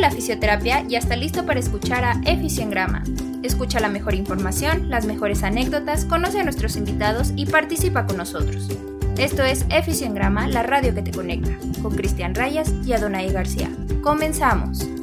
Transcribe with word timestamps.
la 0.00 0.10
fisioterapia 0.10 0.82
ya 0.88 0.98
está 0.98 1.14
listo 1.14 1.44
para 1.44 1.60
escuchar 1.60 2.04
a 2.04 2.20
Eficiengrama. 2.24 3.04
Escucha 3.42 3.80
la 3.80 3.88
mejor 3.88 4.14
información, 4.14 4.88
las 4.88 5.04
mejores 5.04 5.42
anécdotas, 5.42 6.06
conoce 6.06 6.40
a 6.40 6.44
nuestros 6.44 6.76
invitados 6.76 7.32
y 7.36 7.46
participa 7.46 8.06
con 8.06 8.16
nosotros. 8.16 8.68
Esto 9.18 9.42
es 9.42 9.66
Eficiengrama, 9.68 10.48
la 10.48 10.62
radio 10.62 10.94
que 10.94 11.02
te 11.02 11.10
conecta, 11.10 11.52
con 11.82 11.94
Cristian 11.94 12.34
Rayas 12.34 12.72
y 12.84 12.94
Adonai 12.94 13.30
García. 13.30 13.70
Comenzamos. 14.02 14.99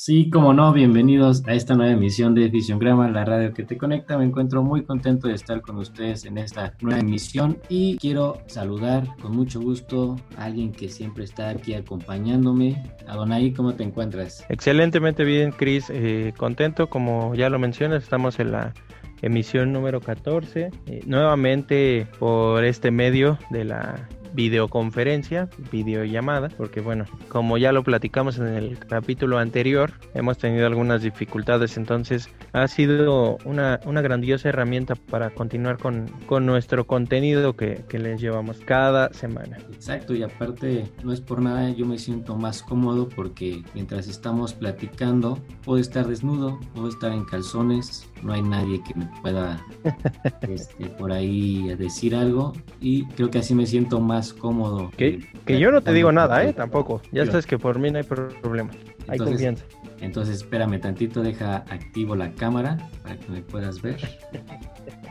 Sí, 0.00 0.30
como 0.30 0.54
no, 0.54 0.72
bienvenidos 0.72 1.42
a 1.48 1.54
esta 1.54 1.74
nueva 1.74 1.90
emisión 1.90 2.32
de 2.32 2.52
Grama, 2.78 3.10
la 3.10 3.24
radio 3.24 3.52
que 3.52 3.64
te 3.64 3.76
conecta. 3.76 4.16
Me 4.16 4.26
encuentro 4.26 4.62
muy 4.62 4.84
contento 4.84 5.26
de 5.26 5.34
estar 5.34 5.60
con 5.60 5.76
ustedes 5.76 6.24
en 6.24 6.38
esta 6.38 6.72
nueva 6.80 7.00
emisión 7.00 7.58
y 7.68 7.98
quiero 7.98 8.38
saludar 8.46 9.08
con 9.20 9.32
mucho 9.32 9.60
gusto 9.60 10.14
a 10.36 10.44
alguien 10.44 10.70
que 10.70 10.88
siempre 10.88 11.24
está 11.24 11.48
aquí 11.48 11.74
acompañándome. 11.74 12.80
Adonai, 13.08 13.52
¿cómo 13.52 13.74
te 13.74 13.82
encuentras? 13.82 14.46
Excelentemente 14.48 15.24
bien, 15.24 15.50
Cris. 15.50 15.90
Eh, 15.90 16.32
contento, 16.36 16.88
como 16.88 17.34
ya 17.34 17.50
lo 17.50 17.58
mencionas, 17.58 18.04
estamos 18.04 18.38
en 18.38 18.52
la 18.52 18.74
emisión 19.20 19.72
número 19.72 20.00
14. 20.00 20.70
Eh, 20.86 21.00
nuevamente 21.06 22.06
por 22.20 22.64
este 22.64 22.92
medio 22.92 23.36
de 23.50 23.64
la 23.64 24.08
videoconferencia, 24.32 25.48
videollamada, 25.70 26.48
porque 26.50 26.80
bueno, 26.80 27.04
como 27.28 27.58
ya 27.58 27.72
lo 27.72 27.82
platicamos 27.82 28.38
en 28.38 28.48
el 28.48 28.78
capítulo 28.78 29.38
anterior, 29.38 29.92
hemos 30.14 30.38
tenido 30.38 30.66
algunas 30.66 31.02
dificultades, 31.02 31.76
entonces 31.76 32.28
ha 32.52 32.66
sido 32.68 33.38
una, 33.44 33.80
una 33.84 34.00
grandiosa 34.00 34.48
herramienta 34.48 34.94
para 34.94 35.30
continuar 35.30 35.78
con, 35.78 36.08
con 36.26 36.46
nuestro 36.46 36.86
contenido 36.86 37.54
que, 37.56 37.84
que, 37.88 37.98
les 37.98 38.20
llevamos 38.20 38.60
cada 38.64 39.12
semana. 39.12 39.58
Exacto, 39.72 40.14
y 40.14 40.22
aparte 40.22 40.90
no 41.02 41.12
es 41.12 41.20
por 41.20 41.40
nada, 41.40 41.70
yo 41.70 41.86
me 41.86 41.98
siento 41.98 42.36
más 42.36 42.62
cómodo 42.62 43.08
porque 43.08 43.62
mientras 43.74 44.08
estamos 44.08 44.54
platicando, 44.54 45.38
puedo 45.64 45.78
estar 45.80 46.06
desnudo, 46.06 46.58
puedo 46.74 46.88
estar 46.88 47.12
en 47.12 47.24
calzones, 47.24 48.07
no 48.22 48.32
hay 48.32 48.42
nadie 48.42 48.82
que 48.82 48.94
me 48.94 49.06
pueda 49.20 49.64
este, 50.42 50.86
por 50.86 51.12
ahí 51.12 51.74
decir 51.76 52.14
algo 52.14 52.52
y 52.80 53.04
creo 53.06 53.30
que 53.30 53.38
así 53.38 53.54
me 53.54 53.66
siento 53.66 54.00
más 54.00 54.32
cómodo. 54.32 54.90
Que, 54.96 55.20
que 55.44 55.58
yo 55.58 55.70
no 55.70 55.80
te 55.80 55.92
digo 55.92 56.12
nada, 56.12 56.44
¿eh? 56.44 56.52
Tampoco. 56.52 57.00
Ya 57.12 57.26
sabes 57.26 57.46
que 57.46 57.58
por 57.58 57.78
mí 57.78 57.90
no 57.90 57.98
hay 57.98 58.04
problema. 58.04 58.70
Hay 59.08 59.18
confianza. 59.18 59.64
Entonces, 60.00 60.36
espérame 60.36 60.80
tantito, 60.80 61.22
deja 61.22 61.56
activo 61.68 62.14
la 62.14 62.32
cámara 62.32 62.76
para 63.02 63.16
que 63.16 63.32
me 63.32 63.42
puedas 63.42 63.82
ver. 63.82 63.96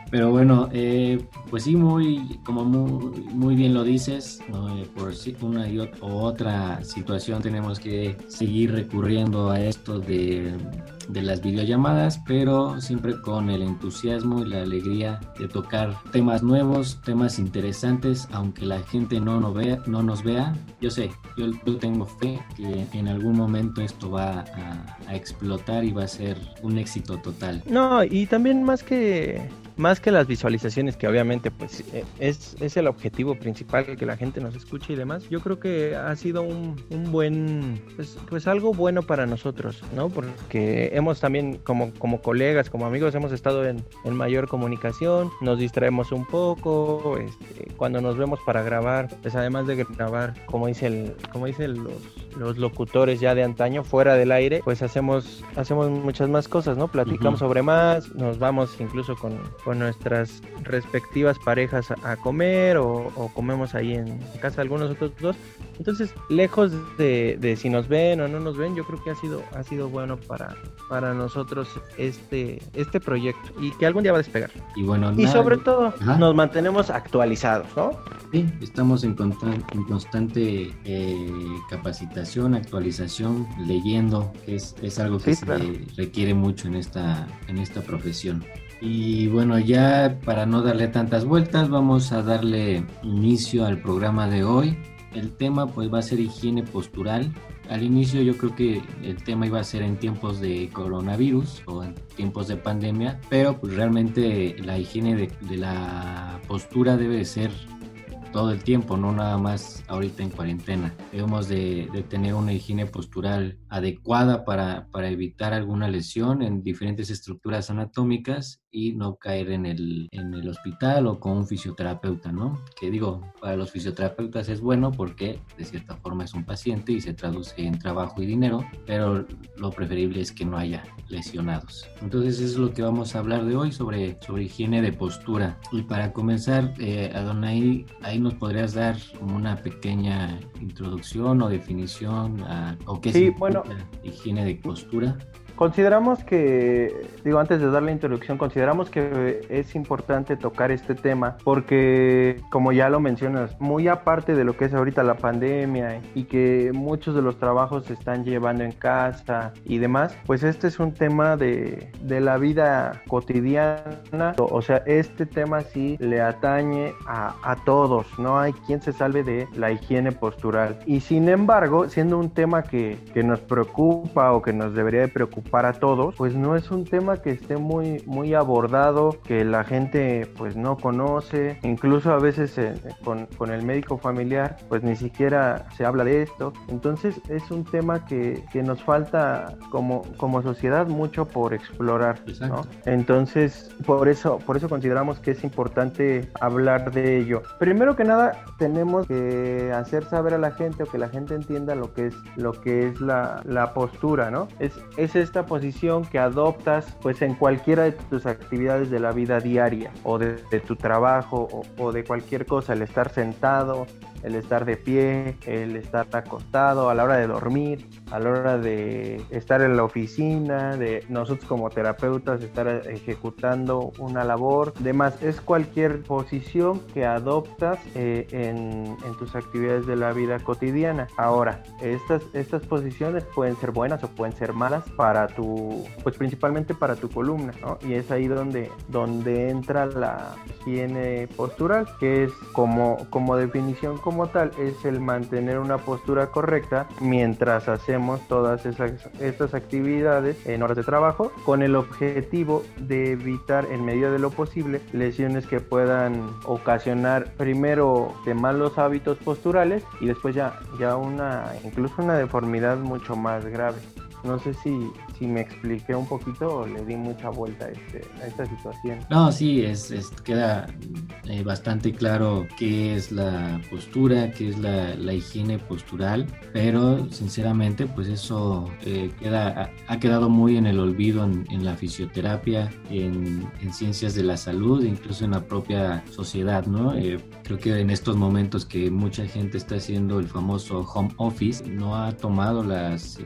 Pero 0.09 0.31
bueno, 0.31 0.69
eh, 0.71 1.19
pues 1.49 1.63
sí, 1.63 1.75
muy, 1.75 2.39
como 2.45 2.63
muy, 2.63 3.21
muy 3.33 3.55
bien 3.55 3.73
lo 3.73 3.83
dices, 3.83 4.39
¿no? 4.47 4.77
Eh, 4.77 4.87
por 4.95 5.13
una 5.41 5.67
y 5.67 5.79
otra 6.01 6.81
situación 6.83 7.41
tenemos 7.41 7.79
que 7.79 8.15
seguir 8.29 8.71
recurriendo 8.71 9.49
a 9.49 9.59
esto 9.59 9.99
de, 9.99 10.53
de, 11.07 11.21
las 11.21 11.41
videollamadas, 11.41 12.21
pero 12.25 12.79
siempre 12.81 13.19
con 13.21 13.49
el 13.49 13.61
entusiasmo 13.61 14.43
y 14.43 14.49
la 14.49 14.61
alegría 14.61 15.19
de 15.37 15.47
tocar 15.47 15.95
temas 16.11 16.43
nuevos, 16.43 17.01
temas 17.03 17.39
interesantes, 17.39 18.27
aunque 18.31 18.65
la 18.65 18.79
gente 18.79 19.19
no 19.19 19.39
nos 19.39 19.53
vea, 19.53 19.81
no 19.85 20.03
nos 20.03 20.23
vea. 20.23 20.55
Yo 20.81 20.89
sé, 20.91 21.11
yo, 21.37 21.77
tengo 21.77 22.05
fe 22.05 22.39
que 22.55 22.87
en 22.93 23.07
algún 23.07 23.35
momento 23.35 23.81
esto 23.81 24.11
va 24.11 24.45
a 25.07 25.15
explotar 25.15 25.83
y 25.83 25.91
va 25.91 26.03
a 26.03 26.07
ser 26.07 26.37
un 26.61 26.77
éxito 26.77 27.17
total. 27.17 27.63
No, 27.69 28.03
y 28.03 28.25
también 28.25 28.63
más 28.63 28.83
que 28.83 29.49
más 29.77 29.99
que 29.99 30.11
las 30.11 30.27
visualizaciones, 30.27 30.97
que 30.97 31.07
obviamente 31.07 31.51
pues 31.51 31.81
eh, 31.93 32.03
es, 32.19 32.55
es, 32.59 32.77
el 32.77 32.87
objetivo 32.87 33.35
principal, 33.35 33.95
que 33.95 34.05
la 34.05 34.17
gente 34.17 34.41
nos 34.41 34.55
escuche 34.55 34.93
y 34.93 34.95
demás, 34.95 35.29
yo 35.29 35.39
creo 35.41 35.59
que 35.59 35.95
ha 35.95 36.15
sido 36.15 36.41
un, 36.41 36.81
un 36.89 37.11
buen, 37.11 37.81
pues, 37.95 38.17
pues, 38.29 38.47
algo 38.47 38.73
bueno 38.73 39.03
para 39.03 39.25
nosotros, 39.25 39.83
¿no? 39.95 40.09
Porque 40.09 40.89
hemos 40.93 41.19
también, 41.19 41.57
como, 41.57 41.93
como 41.93 42.21
colegas, 42.21 42.69
como 42.69 42.85
amigos, 42.85 43.13
hemos 43.15 43.31
estado 43.31 43.65
en, 43.65 43.83
en 44.03 44.15
mayor 44.15 44.47
comunicación, 44.47 45.31
nos 45.41 45.59
distraemos 45.59 46.11
un 46.11 46.25
poco, 46.25 47.17
este, 47.17 47.71
cuando 47.75 48.01
nos 48.01 48.17
vemos 48.17 48.39
para 48.45 48.63
grabar, 48.63 49.09
pues 49.21 49.35
además 49.35 49.67
de 49.67 49.85
grabar, 49.85 50.33
como 50.45 50.67
dice 50.67 50.87
el, 50.87 51.15
como 51.31 51.45
dicen 51.45 51.83
los, 51.83 51.93
los 52.37 52.57
locutores 52.57 53.19
ya 53.19 53.35
de 53.35 53.43
antaño, 53.43 53.83
fuera 53.83 54.15
del 54.15 54.31
aire, 54.31 54.61
pues 54.63 54.81
hacemos, 54.81 55.43
hacemos 55.55 55.89
muchas 55.89 56.29
más 56.29 56.47
cosas, 56.47 56.77
¿no? 56.77 56.87
Platicamos 56.87 57.39
sobre 57.39 57.61
más, 57.61 58.13
nos 58.15 58.39
vamos 58.39 58.75
incluso 58.79 59.15
con 59.15 59.39
con 59.67 59.79
nuestras 59.79 60.41
respectivas 60.63 61.37
parejas 61.43 61.91
a, 61.91 62.15
comer 62.15 62.77
o, 62.77 63.11
comemos 63.33 63.75
ahí 63.75 63.95
en 63.95 64.17
casa 64.39 64.55
de 64.55 64.61
algunos 64.61 64.91
otros 64.91 65.11
dos. 65.19 65.35
Entonces, 65.77 66.13
lejos 66.29 66.71
de, 66.97 67.57
si 67.59 67.69
nos 67.69 67.89
ven 67.89 68.21
o 68.21 68.29
no 68.29 68.39
nos 68.39 68.55
ven, 68.55 68.77
yo 68.77 68.85
creo 68.85 69.03
que 69.03 69.09
ha 69.09 69.15
sido, 69.15 69.43
ha 69.53 69.63
sido 69.63 69.89
bueno 69.89 70.15
para, 70.15 70.55
para 70.87 71.13
nosotros 71.13 71.67
este, 71.97 72.61
este 72.75 73.01
proyecto 73.01 73.51
y 73.59 73.71
que 73.71 73.85
algún 73.85 74.03
día 74.03 74.13
va 74.13 74.19
a 74.19 74.21
despegar. 74.21 74.51
Y 74.77 74.83
bueno, 74.83 75.11
y 75.17 75.27
sobre 75.27 75.57
todo 75.57 75.93
nos 76.17 76.33
mantenemos 76.33 76.89
actualizados, 76.89 77.67
¿no? 77.75 77.91
Sí, 78.31 78.45
estamos 78.61 79.03
en, 79.03 79.17
en 79.73 79.83
constante 79.83 80.73
eh, 80.85 81.31
capacitación, 81.69 82.55
actualización, 82.55 83.45
leyendo, 83.67 84.31
que 84.45 84.55
es, 84.55 84.77
es 84.81 84.97
algo 84.97 85.17
que 85.17 85.35
se 85.35 85.45
requiere 85.97 86.33
mucho 86.33 86.69
en 86.69 86.75
esta, 86.75 87.27
en 87.49 87.57
esta 87.57 87.81
profesión. 87.81 88.45
Y 88.79 89.27
bueno, 89.27 89.57
ya 89.57 90.19
para 90.23 90.45
no 90.45 90.61
darle 90.61 90.87
tantas 90.87 91.25
vueltas, 91.25 91.69
vamos 91.69 92.11
a 92.11 92.21
darle 92.21 92.83
inicio 93.03 93.65
al 93.65 93.81
programa 93.81 94.27
de 94.27 94.43
hoy. 94.43 94.77
El 95.13 95.31
tema 95.31 95.67
pues 95.67 95.91
va 95.91 95.99
a 95.99 96.03
ser 96.03 96.19
higiene 96.19 96.63
postural. 96.63 97.33
Al 97.69 97.83
inicio 97.83 98.21
yo 98.21 98.37
creo 98.37 98.55
que 98.55 98.81
el 99.03 99.21
tema 99.23 99.47
iba 99.47 99.59
a 99.59 99.63
ser 99.63 99.81
en 99.81 99.97
tiempos 99.97 100.39
de 100.39 100.69
coronavirus 100.71 101.63
o 101.65 101.83
en 101.83 101.95
tiempos 102.15 102.47
de 102.47 102.55
pandemia, 102.55 103.19
pero 103.29 103.59
pues 103.59 103.75
realmente 103.75 104.55
la 104.63 104.77
higiene 104.77 105.15
de, 105.15 105.57
la 105.57 106.39
postura 106.47 106.95
debe 106.97 107.25
ser 107.25 107.51
todo 108.31 108.51
el 108.51 108.63
tiempo, 108.63 108.95
no 108.95 109.11
nada 109.11 109.37
más 109.37 109.83
ahorita 109.87 110.23
en 110.23 110.29
cuarentena. 110.29 110.93
Debemos 111.11 111.47
de, 111.49 111.89
tener 112.09 112.35
una 112.35 112.53
higiene 112.53 112.85
postural 112.85 113.57
adecuada 113.69 114.45
para, 114.45 114.87
para, 114.91 115.09
evitar 115.09 115.53
alguna 115.53 115.87
lesión 115.87 116.41
en 116.41 116.63
diferentes 116.63 117.09
estructuras 117.09 117.69
anatómicas 117.69 118.61
y 118.71 118.93
no 118.93 119.15
caer 119.15 119.51
en 119.51 119.65
el, 119.65 120.07
en 120.11 120.33
el 120.33 120.49
hospital 120.49 121.07
o 121.07 121.19
con 121.19 121.37
un 121.37 121.47
fisioterapeuta, 121.47 122.31
¿no? 122.31 122.61
Que 122.79 122.91
digo, 122.91 123.21
para 123.41 123.55
los 123.55 123.71
fisioterapeutas 123.71 124.49
es 124.49 124.61
bueno 124.61 124.91
porque 124.91 125.39
de 125.57 125.65
cierta 125.65 125.95
forma 125.95 126.25
es 126.25 126.33
un 126.33 126.45
paciente 126.45 126.91
y 126.91 127.01
se 127.01 127.13
traduce 127.13 127.53
en 127.57 127.79
trabajo 127.79 128.21
y 128.21 128.25
dinero, 128.25 128.65
pero 128.85 129.25
lo 129.57 129.71
preferible 129.71 130.21
es 130.21 130.31
que 130.31 130.45
no 130.45 130.57
haya 130.57 130.83
lesionados. 131.09 131.87
Entonces 132.01 132.39
eso 132.39 132.45
es 132.45 132.57
lo 132.57 132.73
que 132.73 132.81
vamos 132.81 133.15
a 133.15 133.19
hablar 133.19 133.45
de 133.45 133.55
hoy 133.55 133.71
sobre, 133.71 134.17
sobre 134.21 134.43
higiene 134.43 134.81
de 134.81 134.93
postura. 134.93 135.59
Y 135.71 135.83
para 135.83 136.13
comenzar, 136.13 136.73
eh, 136.79 137.11
Adonai, 137.15 137.85
ahí 138.01 138.19
nos 138.19 138.35
podrías 138.35 138.73
dar 138.73 138.97
una 139.21 139.55
pequeña 139.57 140.39
introducción 140.61 141.41
o 141.41 141.49
definición 141.49 142.41
a, 142.43 142.77
o 142.85 142.99
qué 143.01 143.11
sí, 143.11 143.29
bueno, 143.29 143.56
higiene 144.03 144.45
de 144.45 144.55
postura. 144.55 145.17
Consideramos 145.57 146.23
que, 146.23 147.07
digo, 147.25 147.39
antes 147.39 147.59
de 147.59 147.71
dar 147.71 147.81
la 147.81 147.91
introducción, 147.91 148.37
consideramos 148.37 148.91
que 148.91 149.41
es 149.49 149.73
importante 149.73 150.37
tocar 150.37 150.71
este 150.71 150.93
tema 150.93 151.37
porque, 151.43 152.39
como 152.51 152.71
ya 152.71 152.89
lo 152.89 152.99
mencionas, 152.99 153.59
muy 153.59 153.87
aparte 153.87 154.35
de 154.35 154.43
lo 154.43 154.55
que 154.55 154.65
es 154.65 154.73
ahorita 154.75 155.01
la 155.01 155.15
pandemia 155.15 155.99
y 156.13 156.25
que 156.25 156.69
muchos 156.75 157.15
de 157.15 157.23
los 157.23 157.39
trabajos 157.39 157.85
se 157.85 157.93
están 157.93 158.23
llevando 158.23 158.63
en 158.63 158.71
casa 158.71 159.51
y 159.65 159.79
demás, 159.79 160.15
pues 160.27 160.43
este 160.43 160.67
es 160.67 160.79
un 160.79 160.93
tema 160.93 161.35
de, 161.37 161.91
de 162.01 162.21
la 162.21 162.37
vida 162.37 163.01
cotidiana. 163.07 164.35
O 164.37 164.61
sea, 164.61 164.83
este 164.85 165.25
tema 165.25 165.61
sí 165.61 165.97
le 165.99 166.21
atañe 166.21 166.93
a, 167.07 167.33
a 167.41 167.55
todos, 167.65 168.05
no 168.19 168.39
hay 168.39 168.53
quien 168.53 168.79
se 168.79 168.93
salve 168.93 169.23
de 169.23 169.47
la 169.55 169.71
higiene 169.71 170.11
postural. 170.11 170.77
Y 170.85 170.99
sin 170.99 171.29
embargo, 171.29 171.89
siendo 171.89 172.19
un 172.19 172.29
tema 172.29 172.61
que, 172.61 172.99
que 173.11 173.23
nos 173.23 173.39
preocupa 173.39 174.33
o 174.33 174.43
que 174.43 174.53
nos 174.53 174.75
debería 174.75 175.01
de 175.01 175.07
preocupar, 175.07 175.46
para 175.49 175.73
todos, 175.73 176.15
pues 176.15 176.35
no 176.35 176.55
es 176.55 176.71
un 176.71 176.85
tema 176.85 177.17
que 177.17 177.31
esté 177.31 177.57
muy, 177.57 178.03
muy 178.05 178.33
abordado, 178.33 179.17
que 179.23 179.43
la 179.43 179.63
gente 179.63 180.27
pues 180.37 180.55
no 180.55 180.77
conoce, 180.77 181.59
incluso 181.63 182.11
a 182.11 182.19
veces 182.19 182.57
eh, 182.57 182.75
con, 183.03 183.25
con, 183.37 183.51
el 183.51 183.63
médico 183.63 183.97
familiar 183.97 184.57
pues 184.69 184.83
ni 184.83 184.95
siquiera 184.95 185.65
se 185.75 185.85
habla 185.85 186.03
de 186.03 186.23
esto, 186.23 186.53
entonces 186.67 187.19
es 187.29 187.49
un 187.51 187.63
tema 187.63 188.05
que, 188.05 188.43
que 188.51 188.61
nos 188.63 188.83
falta 188.83 189.55
como, 189.71 190.03
como 190.17 190.41
sociedad 190.41 190.87
mucho 190.87 191.25
por 191.25 191.53
explorar, 191.53 192.19
¿no? 192.41 192.61
Entonces 192.85 193.69
por 193.85 194.07
eso, 194.07 194.39
por 194.39 194.57
eso 194.57 194.69
consideramos 194.69 195.19
que 195.19 195.31
es 195.31 195.43
importante 195.43 196.29
hablar 196.39 196.91
de 196.91 197.17
ello. 197.17 197.43
Primero 197.59 197.95
que 197.95 198.03
nada 198.03 198.45
tenemos 198.57 199.07
que 199.07 199.71
hacer 199.73 200.05
saber 200.05 200.33
a 200.33 200.37
la 200.37 200.51
gente 200.51 200.83
o 200.83 200.85
que 200.85 200.97
la 200.97 201.09
gente 201.09 201.35
entienda 201.35 201.75
lo 201.75 201.93
que 201.93 202.07
es, 202.07 202.15
lo 202.35 202.53
que 202.53 202.87
es 202.87 203.01
la, 203.01 203.41
la 203.45 203.73
postura, 203.73 204.31
¿no? 204.31 204.47
Es, 204.59 204.73
es 204.97 205.15
esta 205.15 205.36
posición 205.45 206.05
que 206.05 206.19
adoptas 206.19 206.97
pues 207.01 207.21
en 207.21 207.35
cualquiera 207.35 207.83
de 207.83 207.91
tus 207.91 208.25
actividades 208.25 208.89
de 208.89 208.99
la 208.99 209.11
vida 209.11 209.39
diaria 209.39 209.91
o 210.03 210.17
de, 210.17 210.37
tu 210.65 210.75
trabajo 210.75 211.47
o, 211.77 211.91
de 211.91 212.03
cualquier 212.03 212.45
cosa, 212.45 212.73
el 212.73 212.81
estar 212.81 213.09
sentado, 213.09 213.87
el 214.23 214.35
estar 214.35 214.65
de 214.65 214.77
pie, 214.77 215.37
el 215.45 215.75
estar 215.75 216.07
acostado, 216.11 216.89
a 216.89 216.95
la 216.95 217.03
hora 217.03 217.17
de 217.17 217.27
dormir, 217.27 217.87
a 218.11 218.19
la 218.19 218.29
hora 218.29 218.57
de 218.57 219.21
estar 219.29 219.61
en 219.61 219.77
la 219.77 219.83
oficina, 219.83 220.75
de 220.77 221.03
nosotros 221.09 221.47
como 221.47 221.69
terapeutas 221.69 222.41
estar 222.41 222.67
ejecutando 222.67 223.91
una 223.99 224.23
labor, 224.23 224.73
demás, 224.79 225.21
es 225.21 225.41
cualquier 225.41 226.03
posición 226.03 226.81
que 226.93 227.05
adoptas 227.05 227.79
eh, 227.95 228.27
en, 228.31 228.97
en, 229.05 229.17
tus 229.17 229.35
actividades 229.35 229.85
de 229.87 229.95
la 229.95 230.11
vida 230.13 230.39
cotidiana. 230.39 231.07
Ahora, 231.17 231.63
estas, 231.81 232.23
estas 232.33 232.65
posiciones 232.65 233.23
pueden 233.35 233.55
ser 233.57 233.71
buenas 233.71 234.03
o 234.03 234.09
pueden 234.09 234.35
ser 234.35 234.53
malas 234.53 234.83
para 234.95 235.27
tu, 235.27 235.85
pues 236.03 236.17
principalmente 236.17 236.73
para 236.73 236.95
tu 236.95 237.09
columna, 237.09 237.53
¿no? 237.61 237.77
Y 237.81 237.93
es 237.93 238.11
ahí 238.11 238.27
donde, 238.27 238.71
donde 238.89 239.49
entra 239.49 239.85
la 239.85 240.35
higiene 240.45 241.27
postural, 241.35 241.87
que 241.99 242.25
es 242.25 242.31
como, 242.53 242.97
como 243.09 243.35
definición 243.35 243.97
como 244.07 244.27
tal, 244.27 244.51
es 244.57 244.85
el 244.85 245.01
mantener 245.01 245.59
una 245.59 245.79
postura 245.79 246.27
correcta 246.27 246.87
mientras 247.01 247.67
hacemos 247.67 248.25
todas 248.29 248.65
esas, 248.65 248.93
estas 249.19 249.53
actividades 249.53 250.47
en 250.47 250.63
horas 250.63 250.77
de 250.77 250.83
trabajo 250.83 251.33
con 251.43 251.61
el 251.61 251.75
objetivo 251.75 252.63
de 252.77 253.11
evitar 253.11 253.65
en 253.69 253.83
medida 253.83 254.09
de 254.09 254.19
lo 254.19 254.29
posible 254.29 254.79
lesiones 254.93 255.45
que 255.45 255.59
puedan 255.59 256.25
ocasionar 256.45 257.33
primero 257.33 258.13
de 258.25 258.33
malos 258.33 258.77
hábitos 258.77 259.17
posturales 259.17 259.83
y 259.99 260.05
después 260.05 260.33
ya, 260.33 260.57
ya 260.79 260.95
una, 260.95 261.51
incluso 261.65 262.01
una 262.01 262.17
deformidad 262.17 262.77
mucho 262.77 263.17
más 263.17 263.43
grave. 263.43 263.79
No 264.27 264.37
sé 264.39 264.53
si, 264.55 264.91
si 265.17 265.25
me 265.25 265.39
expliqué 265.41 265.95
un 265.95 266.05
poquito 266.05 266.57
o 266.57 266.67
le 266.67 266.83
di 266.83 266.97
mucha 266.97 267.29
vuelta 267.29 267.65
a, 267.65 267.69
este, 267.69 268.01
a 268.21 268.27
esta 268.27 268.45
situación. 268.45 268.99
No, 269.09 269.31
sí, 269.31 269.63
es, 269.63 269.89
queda 270.25 270.67
eh, 271.25 271.43
bastante 271.43 271.93
claro 271.93 272.45
qué 272.57 272.95
es 272.95 273.13
la 273.13 273.61
postura, 273.69 274.31
qué 274.31 274.49
es 274.49 274.59
la, 274.59 274.95
la 274.95 275.13
higiene 275.13 275.59
postural, 275.59 276.27
pero 276.51 277.09
sinceramente 277.09 277.85
pues 277.85 278.09
eso 278.09 278.69
eh, 278.85 279.09
queda, 279.17 279.71
ha, 279.87 279.99
quedado 279.99 280.29
muy 280.29 280.57
en 280.57 280.65
el 280.65 280.79
olvido 280.79 281.23
en, 281.23 281.63
la 281.63 281.75
fisioterapia, 281.75 282.69
en, 282.89 283.49
en, 283.61 283.73
ciencias 283.73 284.13
de 284.13 284.23
la 284.23 284.35
salud, 284.35 284.83
incluso 284.83 285.23
en 285.23 285.31
la 285.31 285.45
propia 285.45 286.03
sociedad, 286.11 286.65
¿no? 286.65 286.95
Eh, 286.95 287.17
creo 287.43 287.57
que 287.57 287.79
en 287.79 287.89
estos 287.89 288.17
momentos 288.17 288.65
que 288.65 288.91
mucha 288.91 289.25
gente 289.25 289.57
está 289.57 289.75
haciendo 289.75 290.19
el 290.19 290.27
famoso 290.27 290.81
home 290.81 291.13
office, 291.17 291.65
no 291.65 291.95
ha 291.95 292.11
tomado 292.11 292.63
las 292.63 293.19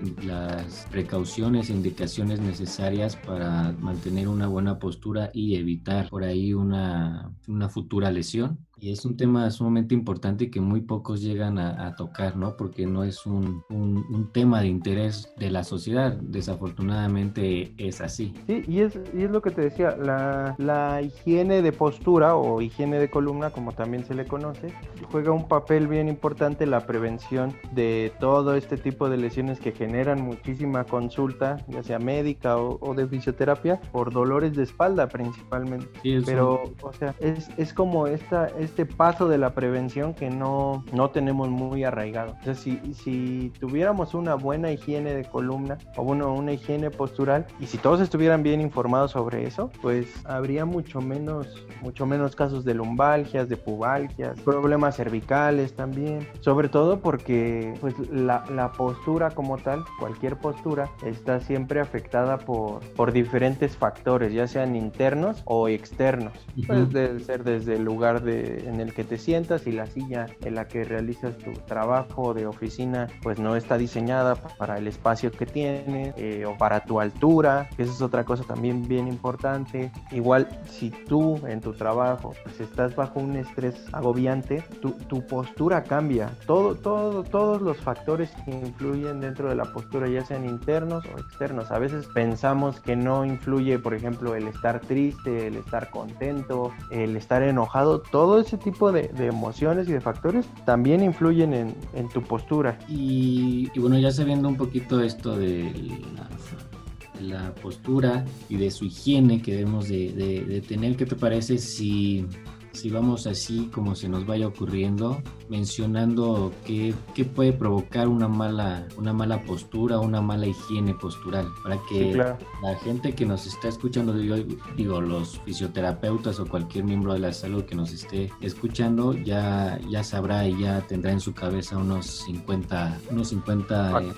precauciones 0.91 1.69
y 1.69 1.73
indicaciones 1.73 2.39
necesarias 2.41 3.15
para 3.15 3.73
mantener 3.79 4.27
una 4.27 4.47
buena 4.47 4.77
postura 4.77 5.31
y 5.33 5.55
evitar 5.55 6.09
por 6.09 6.23
ahí 6.23 6.53
una, 6.53 7.31
una 7.47 7.69
futura 7.69 8.11
lesión. 8.11 8.59
Y 8.81 8.91
es 8.91 9.05
un 9.05 9.15
tema 9.15 9.47
sumamente 9.51 9.93
importante 9.93 10.49
que 10.49 10.59
muy 10.59 10.81
pocos 10.81 11.21
llegan 11.21 11.59
a, 11.59 11.95
tocar, 11.95 12.35
¿no? 12.35 12.57
Porque 12.57 12.87
no 12.87 13.03
es 13.03 13.27
un, 13.27 13.63
un, 13.69 14.31
tema 14.33 14.61
de 14.61 14.69
interés 14.69 15.31
de 15.37 15.51
la 15.51 15.63
sociedad. 15.63 16.13
Desafortunadamente 16.13 17.75
es 17.77 18.01
así. 18.01 18.33
Sí, 18.47 18.63
y 18.67 18.79
es, 18.79 18.97
y 19.13 19.23
es 19.23 19.29
lo 19.29 19.43
que 19.43 19.51
te 19.51 19.61
decía, 19.61 19.95
la, 19.95 20.55
la 20.57 20.99
higiene 21.03 21.61
de 21.61 21.71
postura 21.71 22.35
o 22.35 22.59
higiene 22.59 22.97
de 22.97 23.11
columna, 23.11 23.51
como 23.51 23.73
también 23.73 24.03
se 24.03 24.15
le 24.15 24.25
conoce, 24.25 24.73
juega 25.11 25.31
un 25.31 25.47
papel 25.47 25.87
bien 25.87 26.07
importante 26.07 26.63
en 26.63 26.71
la 26.71 26.87
prevención 26.87 27.53
de 27.73 28.11
todo 28.19 28.55
este 28.55 28.77
tipo 28.77 29.09
de 29.09 29.17
lesiones 29.17 29.59
que 29.59 29.73
generan 29.73 30.23
muchísima 30.23 30.85
consulta, 30.85 31.63
ya 31.67 31.83
sea 31.83 31.99
médica 31.99 32.57
o, 32.57 32.95
de 32.95 33.07
fisioterapia, 33.07 33.79
por 33.91 34.11
dolores 34.11 34.55
de 34.55 34.63
espalda 34.63 35.07
principalmente. 35.07 35.87
Pero, 36.25 36.63
o 36.81 36.93
sea, 36.93 37.13
es, 37.19 37.47
es 37.57 37.73
como 37.73 38.07
esta 38.07 38.47
este 38.71 38.85
paso 38.85 39.27
de 39.27 39.37
la 39.37 39.53
prevención 39.53 40.13
que 40.13 40.29
no, 40.29 40.85
no 40.93 41.09
tenemos 41.09 41.49
muy 41.49 41.83
arraigado. 41.83 42.37
O 42.39 42.43
sea, 42.45 42.55
si, 42.55 42.79
si 42.93 43.51
tuviéramos 43.59 44.13
una 44.13 44.35
buena 44.35 44.71
higiene 44.71 45.13
de 45.13 45.25
columna 45.25 45.77
o 45.97 46.05
bueno, 46.05 46.33
una 46.33 46.53
higiene 46.53 46.89
postural 46.89 47.45
y 47.59 47.65
si 47.65 47.77
todos 47.77 47.99
estuvieran 47.99 48.43
bien 48.43 48.61
informados 48.61 49.11
sobre 49.11 49.45
eso, 49.45 49.69
pues 49.81 50.07
habría 50.25 50.63
mucho 50.63 51.01
menos, 51.01 51.65
mucho 51.81 52.05
menos 52.05 52.33
casos 52.33 52.63
de 52.63 52.73
lumbalgias, 52.73 53.49
de 53.49 53.57
pubalgias, 53.57 54.39
problemas 54.39 54.95
cervicales 54.95 55.73
también. 55.73 56.25
Sobre 56.39 56.69
todo 56.69 57.01
porque 57.01 57.73
pues 57.81 57.93
la, 58.09 58.45
la 58.55 58.71
postura 58.71 59.31
como 59.31 59.57
tal, 59.57 59.83
cualquier 59.99 60.37
postura, 60.37 60.89
está 61.05 61.41
siempre 61.41 61.81
afectada 61.81 62.37
por, 62.37 62.79
por 62.95 63.11
diferentes 63.11 63.75
factores, 63.75 64.31
ya 64.31 64.47
sean 64.47 64.77
internos 64.77 65.41
o 65.43 65.67
externos. 65.67 66.31
Puede 66.65 67.19
ser 67.19 67.43
desde 67.43 67.75
el 67.75 67.83
lugar 67.83 68.23
de 68.23 68.60
en 68.65 68.79
el 68.79 68.93
que 68.93 69.03
te 69.03 69.17
sientas 69.17 69.67
y 69.67 69.71
la 69.71 69.85
silla 69.85 70.27
en 70.41 70.55
la 70.55 70.67
que 70.67 70.83
realizas 70.83 71.37
tu 71.37 71.51
trabajo 71.51 72.33
de 72.33 72.47
oficina 72.47 73.07
pues 73.21 73.39
no 73.39 73.55
está 73.55 73.77
diseñada 73.77 74.35
para 74.35 74.77
el 74.77 74.87
espacio 74.87 75.31
que 75.31 75.45
tienes 75.45 76.13
eh, 76.17 76.45
o 76.45 76.57
para 76.57 76.83
tu 76.83 76.99
altura, 76.99 77.69
que 77.75 77.83
esa 77.83 77.93
es 77.93 78.01
otra 78.01 78.23
cosa 78.23 78.43
también 78.43 78.87
bien 78.87 79.07
importante. 79.07 79.91
Igual 80.11 80.47
si 80.65 80.89
tú 80.89 81.39
en 81.47 81.61
tu 81.61 81.73
trabajo 81.73 82.33
pues 82.43 82.59
estás 82.59 82.95
bajo 82.95 83.19
un 83.19 83.35
estrés 83.35 83.75
agobiante, 83.91 84.63
tu, 84.81 84.91
tu 84.91 85.25
postura 85.25 85.83
cambia. 85.83 86.31
Todo, 86.45 86.75
todo, 86.75 87.23
todos 87.23 87.61
los 87.61 87.77
factores 87.77 88.31
que 88.45 88.51
influyen 88.51 89.21
dentro 89.21 89.49
de 89.49 89.55
la 89.55 89.65
postura, 89.65 90.07
ya 90.07 90.23
sean 90.25 90.45
internos 90.45 91.05
o 91.05 91.19
externos. 91.19 91.71
A 91.71 91.79
veces 91.79 92.07
pensamos 92.13 92.79
que 92.79 92.95
no 92.95 93.25
influye, 93.25 93.79
por 93.79 93.93
ejemplo, 93.93 94.35
el 94.35 94.47
estar 94.47 94.79
triste, 94.79 95.47
el 95.47 95.55
estar 95.55 95.89
contento, 95.89 96.71
el 96.89 97.15
estar 97.15 97.43
enojado. 97.43 98.01
Todo 98.01 98.39
ese 98.51 98.57
tipo 98.57 98.91
de, 98.91 99.09
emociones 99.17 99.87
y 99.87 99.93
de 99.93 100.01
factores 100.01 100.45
también 100.65 101.01
influyen 101.01 101.53
en, 101.53 102.09
tu 102.09 102.21
postura. 102.21 102.77
Y, 102.89 103.69
bueno, 103.79 103.97
ya 103.97 104.11
sabiendo 104.11 104.49
un 104.49 104.57
poquito 104.57 105.01
esto 105.01 105.37
de 105.37 105.71
la, 107.21 107.53
postura 107.61 108.25
y 108.49 108.57
de 108.57 108.69
su 108.71 108.85
higiene 108.85 109.41
que 109.41 109.55
debemos 109.55 109.87
de, 109.87 110.11
de 110.11 110.61
tener, 110.61 110.97
¿qué 110.97 111.05
te 111.05 111.15
parece 111.15 111.59
si 111.59 112.27
si 112.73 112.89
vamos 112.89 113.27
así 113.27 113.69
como 113.73 113.95
se 113.95 114.07
nos 114.07 114.25
vaya 114.25 114.47
ocurriendo, 114.47 115.21
mencionando 115.49 116.53
qué, 116.65 116.93
puede 117.35 117.53
provocar 117.53 118.07
una 118.07 118.27
mala, 118.27 118.87
una 118.97 119.13
mala 119.13 119.41
postura, 119.43 119.99
una 119.99 120.21
mala 120.21 120.47
higiene 120.47 120.93
postural, 120.93 121.47
para 121.63 121.77
que 121.89 122.15
la 122.15 122.75
gente 122.83 123.13
que 123.13 123.25
nos 123.25 123.45
está 123.45 123.67
escuchando, 123.67 124.13
digo, 124.13 125.01
los 125.01 125.39
fisioterapeutas 125.39 126.39
o 126.39 126.45
cualquier 126.47 126.85
miembro 126.85 127.13
de 127.13 127.19
la 127.19 127.33
salud 127.33 127.65
que 127.65 127.75
nos 127.75 127.91
esté 127.91 128.31
escuchando, 128.41 129.13
ya, 129.13 129.79
ya 129.89 130.03
sabrá 130.03 130.47
y 130.47 130.59
ya 130.59 130.81
tendrá 130.87 131.11
en 131.11 131.19
su 131.19 131.33
cabeza 131.33 131.77
unos 131.77 132.05
50, 132.05 132.99
unos 133.11 133.29
50 133.29 134.01
eh, 134.01 134.13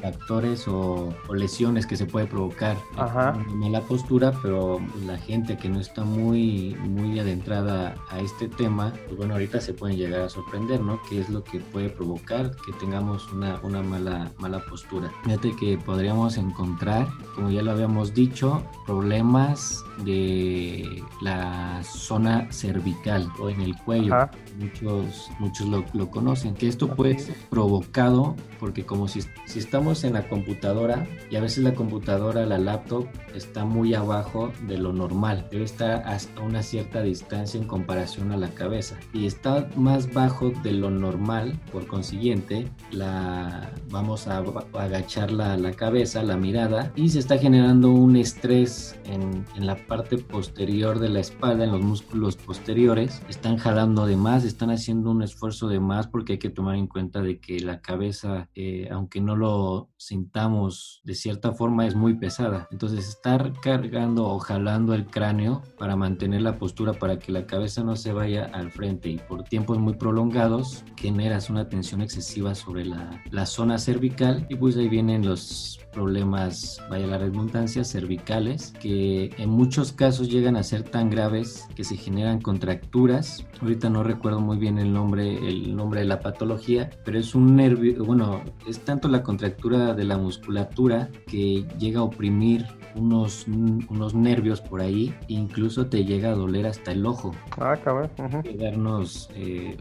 factores, 0.00 0.66
o, 0.68 1.14
lesiones 1.32 1.86
que 1.86 1.96
se 1.96 2.06
puede 2.06 2.26
provocar 2.26 2.76
una 2.96 3.32
mala 3.54 3.80
postura, 3.82 4.32
pero 4.42 4.80
la 5.06 5.16
gente 5.18 5.56
que 5.56 5.68
no 5.68 5.80
está 5.80 6.04
muy, 6.04 6.76
muy 6.80 7.18
adentrada 7.18 7.94
a, 8.10 8.20
este 8.20 8.48
tema, 8.48 8.92
pues 9.06 9.16
bueno, 9.16 9.34
ahorita 9.34 9.60
se 9.60 9.72
pueden 9.72 9.96
llegar 9.96 10.22
a 10.22 10.28
sorprender, 10.28 10.80
¿no? 10.80 11.00
¿Qué 11.08 11.20
es 11.20 11.30
lo 11.30 11.44
que 11.44 11.60
puede 11.60 11.88
provocar 11.88 12.50
que 12.66 12.72
tengamos 12.74 13.30
una, 13.32 13.60
una 13.62 13.82
mala, 13.82 14.32
mala 14.38 14.60
postura? 14.64 15.10
Fíjate 15.24 15.54
que 15.56 15.78
podríamos 15.78 16.36
encontrar, 16.36 17.06
como 17.34 17.50
ya 17.50 17.62
lo 17.62 17.70
habíamos 17.70 18.14
dicho, 18.14 18.62
problemas 18.86 19.84
de 20.04 21.02
la 21.20 21.82
zona 21.84 22.50
cervical 22.50 23.30
o 23.38 23.48
en 23.48 23.60
el 23.60 23.76
cuello. 23.76 24.28
Muchos, 24.58 25.30
muchos 25.38 25.68
lo, 25.68 25.84
lo, 25.92 26.10
conocen, 26.10 26.54
que 26.54 26.66
esto 26.66 26.94
ser 26.96 27.36
provocado 27.48 28.34
porque 28.58 28.84
como 28.84 29.08
si, 29.08 29.20
si 29.46 29.58
estamos 29.58 30.04
en 30.04 30.14
la 30.14 30.28
computadora 30.28 31.06
y 31.30 31.36
a 31.36 31.40
veces 31.40 31.62
la 31.62 31.74
computadora, 31.74 32.44
la 32.44 32.58
laptop, 32.58 33.06
está 33.34 33.64
muy 33.64 33.94
abajo 33.94 34.52
de 34.66 34.78
lo 34.78 34.92
normal, 34.92 35.46
debe 35.50 35.64
estar 35.64 36.02
hasta 36.06 36.40
una 36.40 36.62
cierta 36.62 37.02
distancia 37.02 37.60
en 37.60 37.66
comparación 37.66 38.32
a 38.32 38.36
la 38.36 38.48
cabeza 38.50 38.98
y 39.12 39.26
está 39.26 39.68
más 39.76 40.12
bajo 40.12 40.50
de 40.62 40.72
lo 40.72 40.90
normal, 40.90 41.58
por 41.72 41.86
consiguiente, 41.86 42.68
la 42.90 43.70
vamos 43.90 44.26
a 44.26 44.38
agachar 44.38 45.30
la, 45.30 45.56
la 45.56 45.72
cabeza, 45.72 46.22
la 46.22 46.36
mirada 46.36 46.92
y 46.96 47.10
se 47.10 47.20
está 47.20 47.38
generando 47.38 47.90
un 47.90 48.16
estrés 48.16 48.98
en, 49.04 49.44
en 49.56 49.66
la 49.66 49.76
parte 49.76 50.18
posterior 50.18 50.98
de 50.98 51.10
la 51.10 51.20
espalda, 51.20 51.64
en 51.64 51.72
los 51.72 51.82
músculos 51.82 52.36
posteriores, 52.36 53.22
están 53.28 53.56
jalando 53.56 54.06
de 54.06 54.16
más, 54.16 54.44
están 54.48 54.70
haciendo 54.70 55.10
un 55.10 55.22
esfuerzo 55.22 55.68
de 55.68 55.80
más 55.80 56.06
porque 56.08 56.34
hay 56.34 56.38
que 56.38 56.50
tomar 56.50 56.76
en 56.76 56.86
cuenta 56.86 57.22
de 57.22 57.40
que 57.40 57.60
la 57.60 57.80
cabeza, 57.80 58.48
eh, 58.54 58.88
aunque 58.90 59.20
no 59.20 59.36
lo 59.36 59.90
sintamos 59.96 61.00
de 61.04 61.14
cierta 61.14 61.52
forma 61.52 61.86
es 61.86 61.94
muy 61.94 62.14
pesada. 62.14 62.68
Entonces 62.70 63.08
estar 63.08 63.52
cargando 63.60 64.26
o 64.26 64.38
jalando 64.38 64.94
el 64.94 65.06
cráneo 65.06 65.62
para 65.78 65.96
mantener 65.96 66.42
la 66.42 66.58
postura 66.58 66.92
para 66.92 67.18
que 67.18 67.32
la 67.32 67.46
cabeza 67.46 67.82
no 67.82 67.96
se 67.96 68.12
vaya 68.12 68.50
al 68.52 68.70
frente 68.70 69.08
y 69.08 69.18
por 69.18 69.44
tiempos 69.44 69.78
muy 69.78 69.94
prolongados 69.94 70.84
generas 70.96 71.50
una 71.50 71.68
tensión 71.68 72.00
excesiva 72.00 72.54
sobre 72.54 72.84
la, 72.84 73.22
la 73.30 73.46
zona 73.46 73.78
cervical 73.78 74.46
y 74.48 74.56
pues 74.56 74.76
ahí 74.76 74.88
vienen 74.88 75.26
los 75.26 75.78
problemas, 75.92 76.80
vaya 76.90 77.06
la 77.06 77.18
redundancia, 77.18 77.84
cervicales, 77.84 78.72
que 78.80 79.30
en 79.38 79.50
muchos 79.50 79.92
casos 79.92 80.28
llegan 80.28 80.56
a 80.56 80.62
ser 80.62 80.82
tan 80.82 81.10
graves 81.10 81.66
que 81.74 81.84
se 81.84 81.96
generan 81.96 82.40
contracturas. 82.40 83.44
Ahorita 83.60 83.90
no 83.90 84.02
recuerdo 84.02 84.37
muy 84.40 84.56
bien 84.58 84.78
el 84.78 84.92
nombre, 84.92 85.36
el 85.36 85.74
nombre 85.74 86.00
de 86.00 86.06
la 86.06 86.20
patología, 86.20 86.90
pero 87.04 87.18
es 87.18 87.34
un 87.34 87.56
nervio, 87.56 88.04
bueno, 88.04 88.42
es 88.66 88.80
tanto 88.80 89.08
la 89.08 89.22
contractura 89.22 89.94
de 89.94 90.04
la 90.04 90.18
musculatura 90.18 91.08
que 91.26 91.64
llega 91.78 92.00
a 92.00 92.04
oprimir 92.04 92.66
unos, 92.94 93.46
unos 93.46 94.14
nervios 94.14 94.60
por 94.60 94.80
ahí, 94.80 95.14
incluso 95.28 95.86
te 95.86 96.04
llega 96.04 96.30
a 96.30 96.34
doler 96.34 96.66
hasta 96.66 96.92
el 96.92 97.06
ojo. 97.06 97.32
Ah, 97.58 97.76
cabrón. 97.82 98.10
eh, 99.34 99.76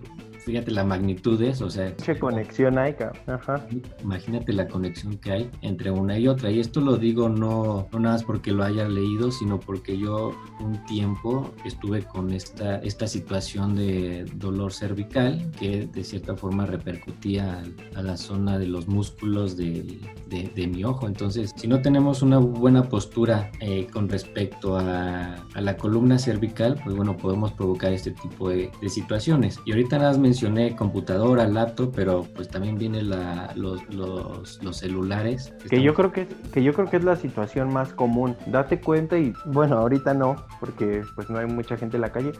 fíjate 0.48 0.72
la 0.72 0.86
magnitud 0.86 1.38
de 1.38 1.50
eso, 1.50 1.66
o 1.66 1.70
sea... 1.70 1.94
¿Qué 1.98 2.18
conexión 2.18 2.77
hay, 2.77 2.96
Ajá. 3.25 3.68
Imagínate 4.01 4.54
la 4.54 4.66
conexión 4.70 5.18
que 5.18 5.34
hay 5.34 5.51
entre 5.62 5.92
una 5.92 6.18
y 6.18 6.30
otra. 6.30 6.50
Y 6.50 6.62
esto 6.62 6.80
lo 6.80 6.96
digo 6.96 7.27
no, 7.27 7.89
no 7.92 8.00
nada 8.00 8.16
más 8.16 8.24
porque 8.24 8.54
lo 8.54 8.63
haya 8.63 8.88
leído, 8.88 9.30
sino 9.30 9.60
porque 9.60 9.98
yo 9.98 10.32
un 10.62 10.86
tiempo 10.86 11.54
estuve 11.66 12.04
con 12.04 12.32
esta, 12.32 12.77
esta 12.77 13.08
situación 13.08 13.75
de 13.75 14.24
dolor 14.36 14.72
cervical 14.72 15.51
que 15.60 15.86
de 15.86 16.04
cierta 16.06 16.38
forma 16.38 16.66
repercutía 16.66 17.62
a, 17.96 18.01
la 18.01 18.16
zona 18.16 18.58
de 18.58 18.68
los 18.68 18.88
músculos 18.88 19.58
de, 19.58 20.00
de, 20.30 20.68
mi 20.68 20.86
ojo. 20.86 21.08
Entonces, 21.08 21.51
si 21.58 21.68
no 21.68 21.82
tenemos 21.82 22.22
una 22.22 22.38
buena 22.38 22.84
postura 22.84 23.51
eh, 23.60 23.88
con 23.92 24.08
respecto 24.08 24.77
a, 24.77 25.36
a, 25.54 25.62
la 25.62 25.75
columna 25.75 26.18
cervical, 26.18 26.80
pues 26.82 26.96
bueno, 26.96 27.18
podemos 27.18 27.51
provocar 27.51 27.92
este 27.92 28.12
tipo 28.12 28.50
de, 28.50 28.72
de 28.82 28.89
situaciones. 28.89 29.60
Y 29.66 29.72
ahorita 29.72 29.98
nada 29.98 30.12
más 30.12 30.37
mencioné 30.38 30.75
computadora, 30.75 31.48
laptop, 31.48 31.91
pero 31.96 32.24
pues 32.36 32.48
también 32.48 32.77
vienen 32.77 33.10
los, 33.56 33.82
los, 33.89 34.62
los, 34.62 34.77
celulares. 34.77 35.51
Que, 35.67 35.82
yo 35.82 35.96
creo 35.96 36.12
que, 36.12 36.27
que 36.53 36.62
yo 36.62 36.74
creo 36.74 36.88
que 36.88 36.98
es 36.98 37.03
la 37.03 37.15
situación 37.15 37.74
más 37.74 37.91
común. 37.91 38.36
Date 38.46 38.79
cuenta 38.79 39.17
y 39.17 39.34
bueno, 39.46 39.77
ahorita 39.77 40.13
no, 40.13 40.36
porque 40.60 41.01
pues 41.15 41.32
no 41.32 41.39
hay 41.39 41.48
mucha 41.48 41.75
gente 41.75 41.98
en 41.98 42.01
la 42.01 42.12
calle, 42.12 42.34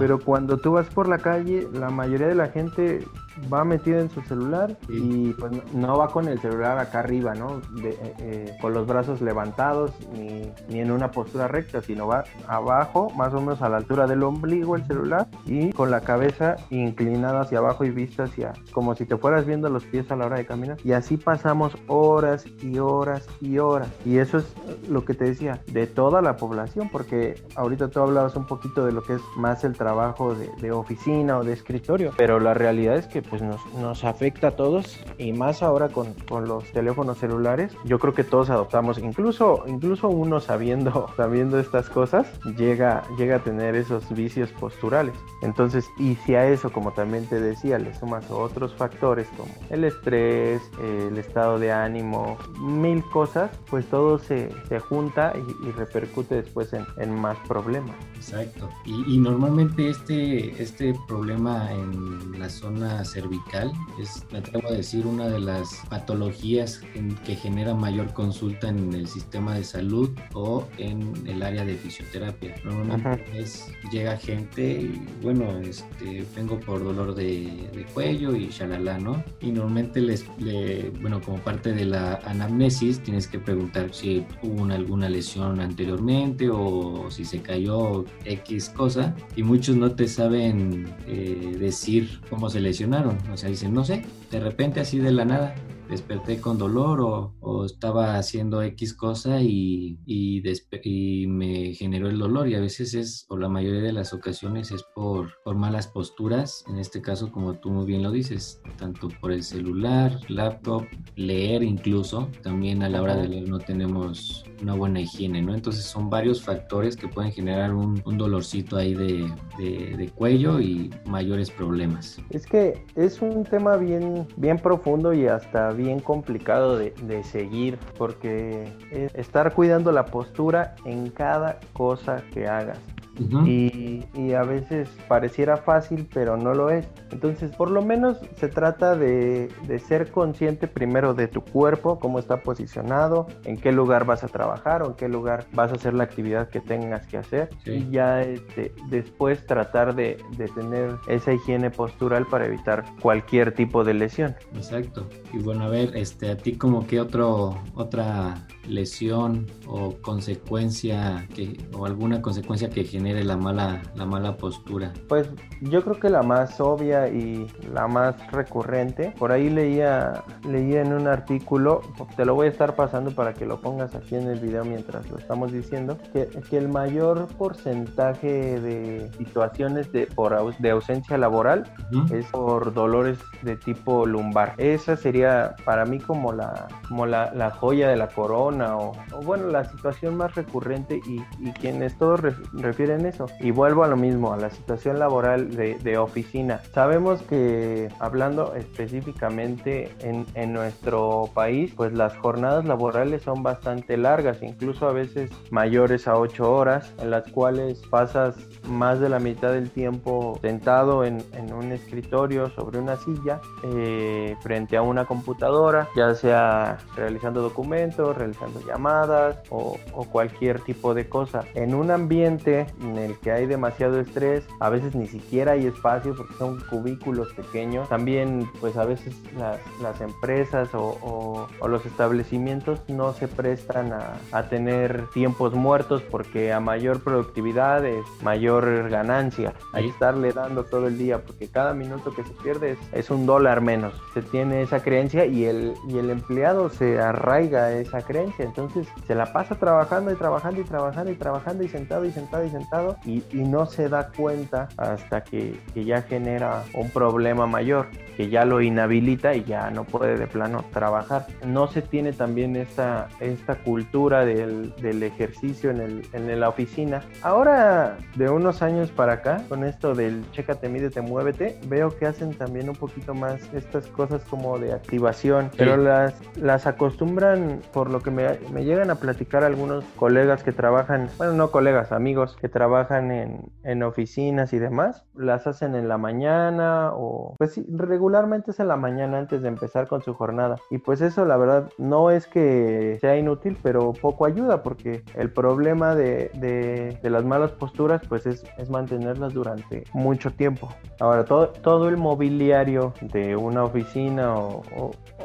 pero 0.00 0.18
cuando 0.18 0.56
tú 0.56 0.72
vas 0.72 0.88
por 0.88 1.08
la 1.08 1.18
calle, 1.18 1.68
la 1.72 1.90
mayoría 1.90 2.26
de 2.26 2.34
la 2.34 2.48
gente 2.48 3.06
va 3.52 3.64
metida 3.64 4.00
en 4.00 4.10
su 4.10 4.20
celular 4.22 4.76
y 4.88 5.32
pues 5.34 5.52
no 5.72 5.98
va 5.98 6.08
con 6.08 6.28
el 6.28 6.40
celular 6.40 6.78
acá 6.78 7.00
arriba, 7.00 7.34
¿no? 7.34 7.60
Eh, 7.82 8.14
eh, 8.18 8.56
con 8.60 8.74
los 8.74 8.86
brazos 8.86 9.20
levantados 9.20 9.92
ni, 10.12 10.52
ni, 10.68 10.80
en 10.80 10.90
una 10.90 11.10
postura 11.10 11.48
recta, 11.48 11.80
sino 11.82 12.06
va 12.06 12.24
abajo, 12.46 13.10
más 13.16 13.32
o 13.34 13.40
menos 13.40 13.62
a 13.62 13.68
la 13.68 13.78
altura 13.78 14.06
del 14.06 14.22
ombligo 14.22 14.76
el 14.76 14.86
celular 14.86 15.26
y 15.46 15.72
con 15.72 15.90
la 15.90 16.00
cabeza 16.00 16.56
inclinada 16.70 17.42
hacia 17.42 17.58
abajo 17.58 17.84
y 17.84 17.90
vista 17.90 18.24
hacia, 18.24 18.52
como 18.72 18.94
si 18.94 19.04
te 19.04 19.16
fueras 19.16 19.46
viendo 19.46 19.68
los 19.68 19.84
pies 19.84 20.10
a 20.10 20.16
la 20.16 20.26
hora 20.26 20.36
de 20.36 20.46
caminar. 20.46 20.78
Y 20.84 20.92
así 20.92 21.16
pasamos 21.16 21.76
horas 21.86 22.46
y 22.62 22.78
horas 22.78 23.26
y 23.40 23.58
horas. 23.58 23.88
Y 24.04 24.18
eso 24.18 24.38
es 24.38 24.54
lo 24.88 25.04
que 25.04 25.14
te 25.14 25.24
decía, 25.24 25.62
de 25.66 25.86
toda 25.86 26.22
la 26.22 26.36
población, 26.36 26.88
porque 26.90 27.42
ahorita 27.56 27.88
tú 27.88 28.00
hablabas 28.00 28.36
un 28.36 28.46
poquito 28.46 28.84
de 28.84 28.92
lo 28.92 29.02
que 29.02 29.14
es 29.14 29.22
más 29.36 29.64
el 29.64 29.76
trabajo 29.76 30.34
de, 30.34 30.50
de 30.60 30.72
oficina 30.72 31.38
o 31.38 31.44
de 31.44 31.52
escritorio, 31.52 32.12
pero 32.16 32.40
la 32.40 32.54
realidad 32.54 32.96
es 32.96 33.06
que 33.06 33.22
pues 33.30 33.42
nos, 33.42 33.60
nos 33.74 34.04
afecta 34.04 34.48
a 34.48 34.50
todos 34.52 34.98
y 35.18 35.32
más 35.32 35.62
ahora 35.62 35.88
con, 35.88 36.14
con, 36.28 36.48
los 36.48 36.64
teléfonos 36.72 37.18
celulares. 37.18 37.72
Yo 37.84 37.98
creo 37.98 38.14
que 38.14 38.24
todos 38.24 38.50
adoptamos, 38.50 38.98
incluso, 38.98 39.64
incluso 39.66 40.08
uno 40.08 40.40
sabiendo, 40.40 41.08
sabiendo 41.16 41.58
estas 41.58 41.88
cosas, 41.88 42.26
llega, 42.56 43.04
llega 43.18 43.36
a 43.36 43.38
tener 43.40 43.74
esos 43.74 44.08
vicios 44.14 44.50
posturales. 44.52 45.14
Entonces, 45.42 45.88
y 45.98 46.16
si 46.26 46.34
a 46.34 46.46
eso, 46.48 46.72
como 46.72 46.92
también 46.92 47.26
te 47.26 47.40
decía, 47.40 47.78
le 47.78 47.94
sumas 47.94 48.30
otros 48.30 48.74
factores 48.74 49.28
como 49.36 49.52
el 49.70 49.84
estrés, 49.84 50.62
el 50.82 51.16
estado 51.18 51.58
de 51.58 51.72
ánimo, 51.72 52.36
mil 52.58 53.02
cosas, 53.10 53.50
pues 53.70 53.86
todo 53.86 54.18
se, 54.18 54.50
se 54.68 54.78
junta 54.78 55.32
y, 55.36 55.70
repercute 55.74 56.36
después 56.36 56.72
en, 56.72 56.84
en, 56.98 57.14
más 57.14 57.36
problemas. 57.48 57.96
Exacto. 58.14 58.68
Y, 58.84 59.14
y 59.14 59.18
normalmente 59.18 59.88
este, 59.88 60.62
este 60.62 60.94
problema 61.08 61.72
en 61.72 62.38
la 62.38 62.48
zona 62.48 63.04
cervical 63.14 63.72
es, 64.00 64.26
me 64.32 64.38
atrevo 64.38 64.68
a 64.68 64.72
decir, 64.72 65.06
una 65.06 65.28
de 65.28 65.38
las 65.38 65.82
patologías 65.88 66.80
que 67.24 67.36
genera 67.36 67.74
mayor 67.74 68.12
consulta 68.12 68.68
en 68.68 68.92
el 68.92 69.06
sistema 69.06 69.54
de 69.54 69.64
salud 69.64 70.10
o 70.32 70.66
en 70.78 71.12
el 71.26 71.42
área 71.42 71.64
de 71.64 71.76
fisioterapia. 71.76 72.56
Normalmente 72.64 73.38
es, 73.38 73.68
llega 73.92 74.16
gente 74.16 74.62
y 74.82 75.06
bueno, 75.22 75.44
este, 75.58 76.24
vengo 76.34 76.58
por 76.58 76.82
dolor 76.82 77.14
de, 77.14 77.86
cuello 77.94 78.34
y 78.34 78.48
shalala, 78.48 78.98
¿no? 78.98 79.22
Y 79.40 79.52
normalmente 79.52 80.00
les, 80.00 80.24
bueno, 81.00 81.20
como 81.20 81.38
parte 81.38 81.72
de 81.72 81.84
la 81.84 82.16
anamnesis 82.24 83.00
tienes 83.00 83.28
que 83.28 83.38
preguntar 83.38 83.92
si 83.92 84.24
hubo 84.42 84.64
alguna 84.72 85.08
lesión 85.08 85.60
anteriormente 85.60 86.48
o 86.50 87.10
si 87.10 87.24
se 87.24 87.40
cayó 87.42 88.04
X 88.24 88.70
cosa 88.70 89.14
y 89.36 89.42
muchos 89.42 89.76
no 89.76 89.92
te 89.92 90.08
saben 90.08 90.86
eh, 91.06 91.56
decir 91.58 92.20
cómo 92.30 92.48
se 92.48 92.60
lesionaron 92.60 93.03
o 93.32 93.36
sea, 93.36 93.48
dicen, 93.48 93.74
no 93.74 93.84
sé, 93.84 94.04
de 94.30 94.40
repente 94.40 94.80
así 94.80 94.98
de 94.98 95.12
la 95.12 95.24
nada, 95.24 95.54
desperté 95.88 96.40
con 96.40 96.58
dolor 96.58 97.00
o, 97.00 97.64
estaba 97.64 98.16
haciendo 98.16 98.62
X 98.62 98.94
cosa 98.94 99.40
y, 99.40 99.98
y, 100.06 100.42
y, 100.82 101.26
me 101.26 101.74
generó 101.74 102.08
el 102.08 102.18
dolor 102.18 102.48
y 102.48 102.54
a 102.54 102.60
veces 102.60 102.94
es, 102.94 103.26
o 103.28 103.36
la 103.36 103.48
mayoría 103.48 103.80
de 103.80 103.92
las 103.92 104.12
ocasiones 104.12 104.70
es 104.70 104.82
por, 104.94 105.30
por 105.44 105.56
malas 105.56 105.86
posturas, 105.86 106.64
en 106.68 106.78
este 106.78 107.00
caso 107.00 107.32
como 107.32 107.54
tú 107.54 107.70
muy 107.70 107.86
bien 107.86 108.02
lo 108.02 108.10
dices, 108.10 108.60
tanto 108.76 109.08
por 109.20 109.32
el 109.32 109.42
celular, 109.42 110.18
laptop, 110.28 110.84
leer 111.16 111.62
incluso, 111.62 112.28
también 112.42 112.82
a 112.82 112.88
la 112.88 113.02
hora 113.02 113.16
de 113.16 113.28
leer 113.28 113.48
no 113.48 113.58
tenemos 113.58 114.44
una 114.62 114.74
buena 114.74 115.00
higiene, 115.00 115.42
¿no? 115.42 115.54
Entonces 115.54 115.84
son 115.84 116.10
varios 116.10 116.42
factores 116.42 116.96
que 116.96 117.08
pueden 117.08 117.32
generar 117.32 117.74
un, 117.74 118.02
un 118.04 118.18
dolorcito 118.18 118.76
ahí 118.76 118.94
de, 118.94 119.30
de, 119.58 119.96
de, 119.96 120.08
cuello 120.08 120.60
y 120.60 120.90
mayores 121.06 121.50
problemas. 121.50 122.18
Es 122.30 122.46
que 122.46 122.84
es 122.94 123.20
un 123.20 123.44
tema 123.44 123.76
bien, 123.76 124.26
bien 124.36 124.58
profundo 124.58 125.12
y 125.12 125.26
hasta 125.26 125.72
bien 125.74 126.00
complicado 126.00 126.76
de, 126.78 126.92
seguir 127.24 127.78
porque 127.96 128.68
es 128.90 129.14
estar 129.14 129.52
cuidando 129.54 129.92
la 129.92 130.06
postura 130.06 130.74
en 130.84 131.10
cada 131.10 131.58
cosa 131.72 132.22
que 132.32 132.46
hagas 132.46 132.78
y, 133.18 134.32
a 134.34 134.42
veces 134.42 134.88
pareciera 135.06 135.56
fácil, 135.56 136.08
pero 136.12 136.36
no 136.36 136.54
lo 136.54 136.70
es. 136.70 136.86
Entonces, 137.12 137.54
por 137.54 137.70
lo 137.70 137.82
menos 137.82 138.18
se 138.36 138.48
trata 138.48 138.96
de, 138.96 139.48
ser 139.86 140.10
consciente 140.10 140.66
primero 140.66 141.14
de 141.14 141.28
tu 141.28 141.42
cuerpo, 141.42 141.98
cómo 141.98 142.18
está 142.18 142.42
posicionado, 142.42 143.26
en 143.44 143.56
qué 143.56 143.70
lugar 143.70 144.04
vas 144.06 144.24
a 144.24 144.28
trabajar 144.28 144.82
o 144.82 144.86
en 144.88 144.94
qué 144.94 145.08
lugar 145.08 145.46
vas 145.52 145.70
a 145.70 145.74
hacer 145.74 145.94
la 145.94 146.04
actividad 146.04 146.48
que 146.48 146.60
tengas 146.60 147.06
que 147.06 147.18
hacer. 147.18 147.50
Y 147.64 147.90
ya 147.90 148.22
este, 148.22 148.72
después 148.88 149.46
tratar 149.46 149.94
de, 149.94 150.16
tener 150.54 150.96
esa 151.08 151.32
higiene 151.32 151.70
postural 151.70 152.26
para 152.26 152.46
evitar 152.46 152.84
cualquier 153.00 153.54
tipo 153.54 153.84
de 153.84 153.94
lesión. 153.94 154.34
Exacto. 154.54 155.08
Y 155.32 155.38
bueno, 155.38 155.64
a 155.64 155.68
ver, 155.68 155.96
este, 155.96 156.30
a 156.30 156.36
ti 156.36 156.56
como 156.56 156.86
que 156.86 157.00
otro, 157.00 157.58
otra 157.74 158.46
lesión 158.68 159.46
o 159.66 159.94
consecuencia 160.00 161.26
que, 161.34 161.58
o 161.76 161.86
alguna 161.86 162.22
consecuencia 162.22 162.70
que 162.70 162.84
genere 162.84 163.24
la 163.24 163.36
mala, 163.36 163.82
la 163.94 164.06
mala 164.06 164.36
postura? 164.36 164.92
Pues 165.08 165.28
yo 165.60 165.82
creo 165.82 165.98
que 165.98 166.10
la 166.10 166.22
más 166.22 166.60
obvia 166.60 167.08
y 167.08 167.46
la 167.72 167.86
más 167.88 168.14
recurrente, 168.30 169.14
por 169.18 169.32
ahí 169.32 169.50
leía, 169.50 170.24
leía 170.48 170.82
en 170.82 170.92
un 170.92 171.06
artículo, 171.06 171.82
te 172.16 172.24
lo 172.24 172.34
voy 172.34 172.46
a 172.46 172.50
estar 172.50 172.74
pasando 172.74 173.10
para 173.12 173.34
que 173.34 173.46
lo 173.46 173.60
pongas 173.60 173.94
aquí 173.94 174.14
en 174.16 174.28
el 174.28 174.40
video 174.40 174.64
mientras 174.64 175.08
lo 175.10 175.18
estamos 175.18 175.52
diciendo, 175.52 175.98
que, 176.12 176.28
que 176.48 176.58
el 176.58 176.68
mayor 176.68 177.26
porcentaje 177.38 178.60
de 178.60 179.10
situaciones 179.18 179.90
de, 179.92 180.06
por, 180.06 180.56
de 180.56 180.70
ausencia 180.70 181.18
laboral 181.18 181.72
es 182.12 182.26
por 182.26 182.72
dolores 182.72 183.18
de 183.42 183.56
tipo 183.56 184.06
lumbar. 184.06 184.54
Esa 184.58 184.96
sería 184.96 185.54
para 185.64 185.84
mí 185.84 185.98
como 185.98 186.32
la, 186.32 186.68
como 186.88 187.06
la, 187.06 187.32
la 187.34 187.50
joya 187.50 187.88
de 187.88 187.96
la 187.96 188.08
corona 188.08 188.53
zona 188.54 188.76
o, 188.76 188.92
bueno, 189.24 189.48
la 189.48 189.64
situación 189.64 190.16
más 190.16 190.34
recurrente 190.34 191.00
y, 191.06 191.22
quienes 191.60 191.96
todos 191.96 192.20
refieren 192.52 193.06
eso. 193.06 193.26
Y 193.40 193.50
vuelvo 193.50 193.84
a 193.84 193.88
lo 193.88 193.96
mismo, 193.96 194.32
a 194.32 194.36
la 194.36 194.50
situación 194.50 194.98
laboral 194.98 195.54
de, 195.54 195.94
oficina. 195.98 196.60
Sabemos 196.72 197.22
que 197.22 197.88
hablando 198.00 198.54
específicamente 198.56 199.94
en, 200.00 200.26
en 200.34 200.52
nuestro 200.52 201.30
país, 201.32 201.72
pues 201.76 201.92
las 201.92 202.16
jornadas 202.16 202.64
laborales 202.64 203.22
son 203.22 203.42
bastante 203.42 203.96
largas, 203.96 204.42
incluso 204.42 204.88
a 204.88 204.92
veces 204.92 205.30
mayores 205.50 206.08
a 206.08 206.16
8 206.16 206.52
horas, 206.52 206.92
en 206.98 207.10
las 207.10 207.30
cuales 207.30 207.80
pasas 207.88 208.36
más 208.68 208.98
de 208.98 209.08
la 209.08 209.20
mitad 209.20 209.52
del 209.52 209.70
tiempo 209.70 210.38
sentado 210.42 211.04
en, 211.04 211.22
en 211.32 211.52
un 211.52 211.70
escritorio 211.72 212.50
sobre 212.50 212.78
una 212.78 212.96
silla 212.96 213.40
eh, 213.62 214.36
frente 214.42 214.76
a 214.76 214.82
una 214.82 215.04
computadora, 215.04 215.88
ya 215.96 216.14
sea 216.14 216.78
realizando 216.96 217.40
documentos, 217.40 218.16
realizando 218.16 218.43
llamadas 218.66 219.38
o, 219.50 219.78
o, 219.92 220.04
cualquier 220.04 220.60
tipo 220.60 220.94
de 220.94 221.08
cosa. 221.08 221.44
En 221.54 221.74
un 221.74 221.90
ambiente 221.90 222.66
en 222.80 222.98
el 222.98 223.18
que 223.18 223.32
hay 223.32 223.46
demasiado 223.46 224.00
estrés, 224.00 224.44
a 224.60 224.68
veces 224.70 224.94
ni 224.94 225.06
siquiera 225.06 225.52
hay 225.52 225.66
espacio 225.66 226.14
porque 226.16 226.34
son 226.34 226.60
cubículos 226.68 227.32
pequeños. 227.34 227.88
También 227.88 228.50
pues 228.60 228.76
a 228.76 228.84
veces 228.84 229.14
las, 229.36 229.58
las 229.80 230.00
empresas 230.00 230.74
o, 230.74 230.98
o, 231.02 231.48
o, 231.60 231.68
los 231.68 231.84
establecimientos 231.86 232.80
no 232.88 233.12
se 233.12 233.28
prestan 233.28 233.92
a, 233.92 234.14
a 234.32 234.48
tener 234.48 235.08
tiempos 235.12 235.54
muertos 235.54 236.02
porque 236.02 236.52
a 236.52 236.60
mayor 236.60 237.02
productividad 237.02 237.84
es 237.84 238.04
mayor 238.22 238.88
ganancia. 238.88 239.54
Hay 239.72 239.84
que 239.84 239.90
estarle 239.90 240.32
dando 240.32 240.64
todo 240.64 240.86
el 240.86 240.98
día 240.98 241.22
porque 241.22 241.48
cada 241.48 241.74
minuto 241.74 242.14
que 242.14 242.24
se 242.24 242.32
pierde 242.42 242.76
es, 242.92 243.10
un 243.10 243.26
dólar 243.26 243.60
menos. 243.60 243.94
Se 244.12 244.22
tiene 244.22 244.62
esa 244.62 244.82
creencia 244.82 245.26
y 245.26 245.44
el, 245.44 245.74
y 245.88 245.98
el 245.98 246.10
empleado 246.10 246.68
se 246.70 246.98
arraiga 246.98 247.64
a 247.64 247.72
esa 247.72 248.02
creencia. 248.02 248.33
Entonces 248.42 248.86
se 249.06 249.14
la 249.14 249.32
pasa 249.32 249.54
trabajando 249.54 250.12
y 250.12 250.16
trabajando 250.16 250.60
y 250.60 250.64
trabajando 250.64 251.12
y 251.12 251.16
trabajando 251.16 251.64
y 251.64 251.68
sentado 251.68 252.04
y 252.04 252.12
sentado 252.12 252.44
y 252.44 252.50
sentado 252.50 252.96
y, 253.04 253.22
no 253.44 253.66
se 253.66 253.88
da 253.88 254.08
cuenta 254.08 254.68
hasta 254.78 255.22
que, 255.22 255.60
que 255.74 255.84
ya 255.84 256.02
genera 256.02 256.64
un 256.74 256.90
problema 256.90 257.46
mayor 257.46 257.86
que 258.16 258.28
ya 258.28 258.44
lo 258.44 258.60
inhabilita 258.60 259.34
y 259.34 259.44
ya 259.44 259.70
no 259.70 259.84
puede 259.84 260.16
de 260.16 260.26
plano 260.26 260.64
trabajar. 260.72 261.26
No 261.44 261.66
se 261.66 261.82
tiene 261.82 262.12
también 262.12 262.56
esta, 262.56 263.08
esta 263.20 263.56
cultura 263.56 264.24
del, 264.24 264.74
del 264.76 265.02
ejercicio 265.02 265.70
en, 265.70 265.80
el, 265.80 266.08
en 266.12 266.40
la 266.40 266.48
oficina. 266.48 267.02
Ahora, 267.22 267.96
de 268.14 268.28
unos 268.30 268.62
años 268.62 268.90
para 268.90 269.14
acá, 269.14 269.42
con 269.48 269.64
esto 269.64 269.94
del 269.94 270.24
chécate, 270.32 270.68
mídete, 270.68 271.00
muévete, 271.00 271.58
veo 271.66 271.96
que 271.96 272.06
hacen 272.06 272.34
también 272.34 272.68
un 272.68 272.76
poquito 272.76 273.14
más 273.14 273.40
estas 273.52 273.86
cosas 273.88 274.22
como 274.24 274.58
de 274.58 274.72
activación, 274.72 275.50
pero 275.56 275.76
las, 275.76 276.14
las 276.36 276.66
acostumbran, 276.66 277.60
por 277.72 277.90
lo 277.90 278.00
que 278.00 278.10
me, 278.10 278.23
me, 278.52 278.64
llegan 278.64 278.90
a 278.90 278.96
platicar 278.96 279.44
algunos 279.44 279.84
colegas 279.96 280.42
que 280.42 280.52
trabajan, 280.52 281.08
bueno, 281.18 281.32
no 281.34 281.50
colegas, 281.50 281.92
amigos 281.92 282.36
que 282.40 282.48
trabajan 282.48 283.10
en, 283.10 283.52
en 283.62 283.82
oficinas 283.82 284.52
y 284.52 284.58
demás, 284.58 285.04
las 285.14 285.46
hacen 285.46 285.74
en 285.74 285.88
la 285.88 285.98
mañana 285.98 286.92
o 286.94 287.34
pues 287.38 287.52
sí, 287.54 287.66
regularmente 287.68 288.50
es 288.52 288.60
en 288.60 288.68
la 288.68 288.76
mañana 288.76 289.18
antes 289.18 289.42
de 289.42 289.48
empezar 289.48 289.88
con 289.88 290.02
su 290.02 290.14
jornada. 290.14 290.56
Y 290.70 290.78
pues 290.78 291.00
eso 291.00 291.24
la 291.24 291.36
verdad 291.36 291.70
no 291.78 292.10
es 292.10 292.26
que 292.26 292.98
sea 293.00 293.16
inútil, 293.16 293.56
pero 293.62 293.92
poco 293.92 294.26
ayuda 294.26 294.62
porque 294.62 295.02
el 295.14 295.30
problema 295.30 295.94
de, 295.94 296.30
de, 296.34 297.10
las 297.10 297.24
malas 297.24 297.52
posturas 297.52 298.02
pues 298.08 298.26
es, 298.26 298.44
es, 298.58 298.70
mantenerlas 298.70 299.32
durante 299.32 299.84
mucho 299.92 300.30
tiempo. 300.32 300.68
Ahora, 301.00 301.24
todo, 301.24 301.48
todo 301.48 301.88
el 301.88 301.96
mobiliario 301.96 302.92
de 303.00 303.36
una 303.36 303.64
oficina 303.64 304.34
o, 304.34 304.62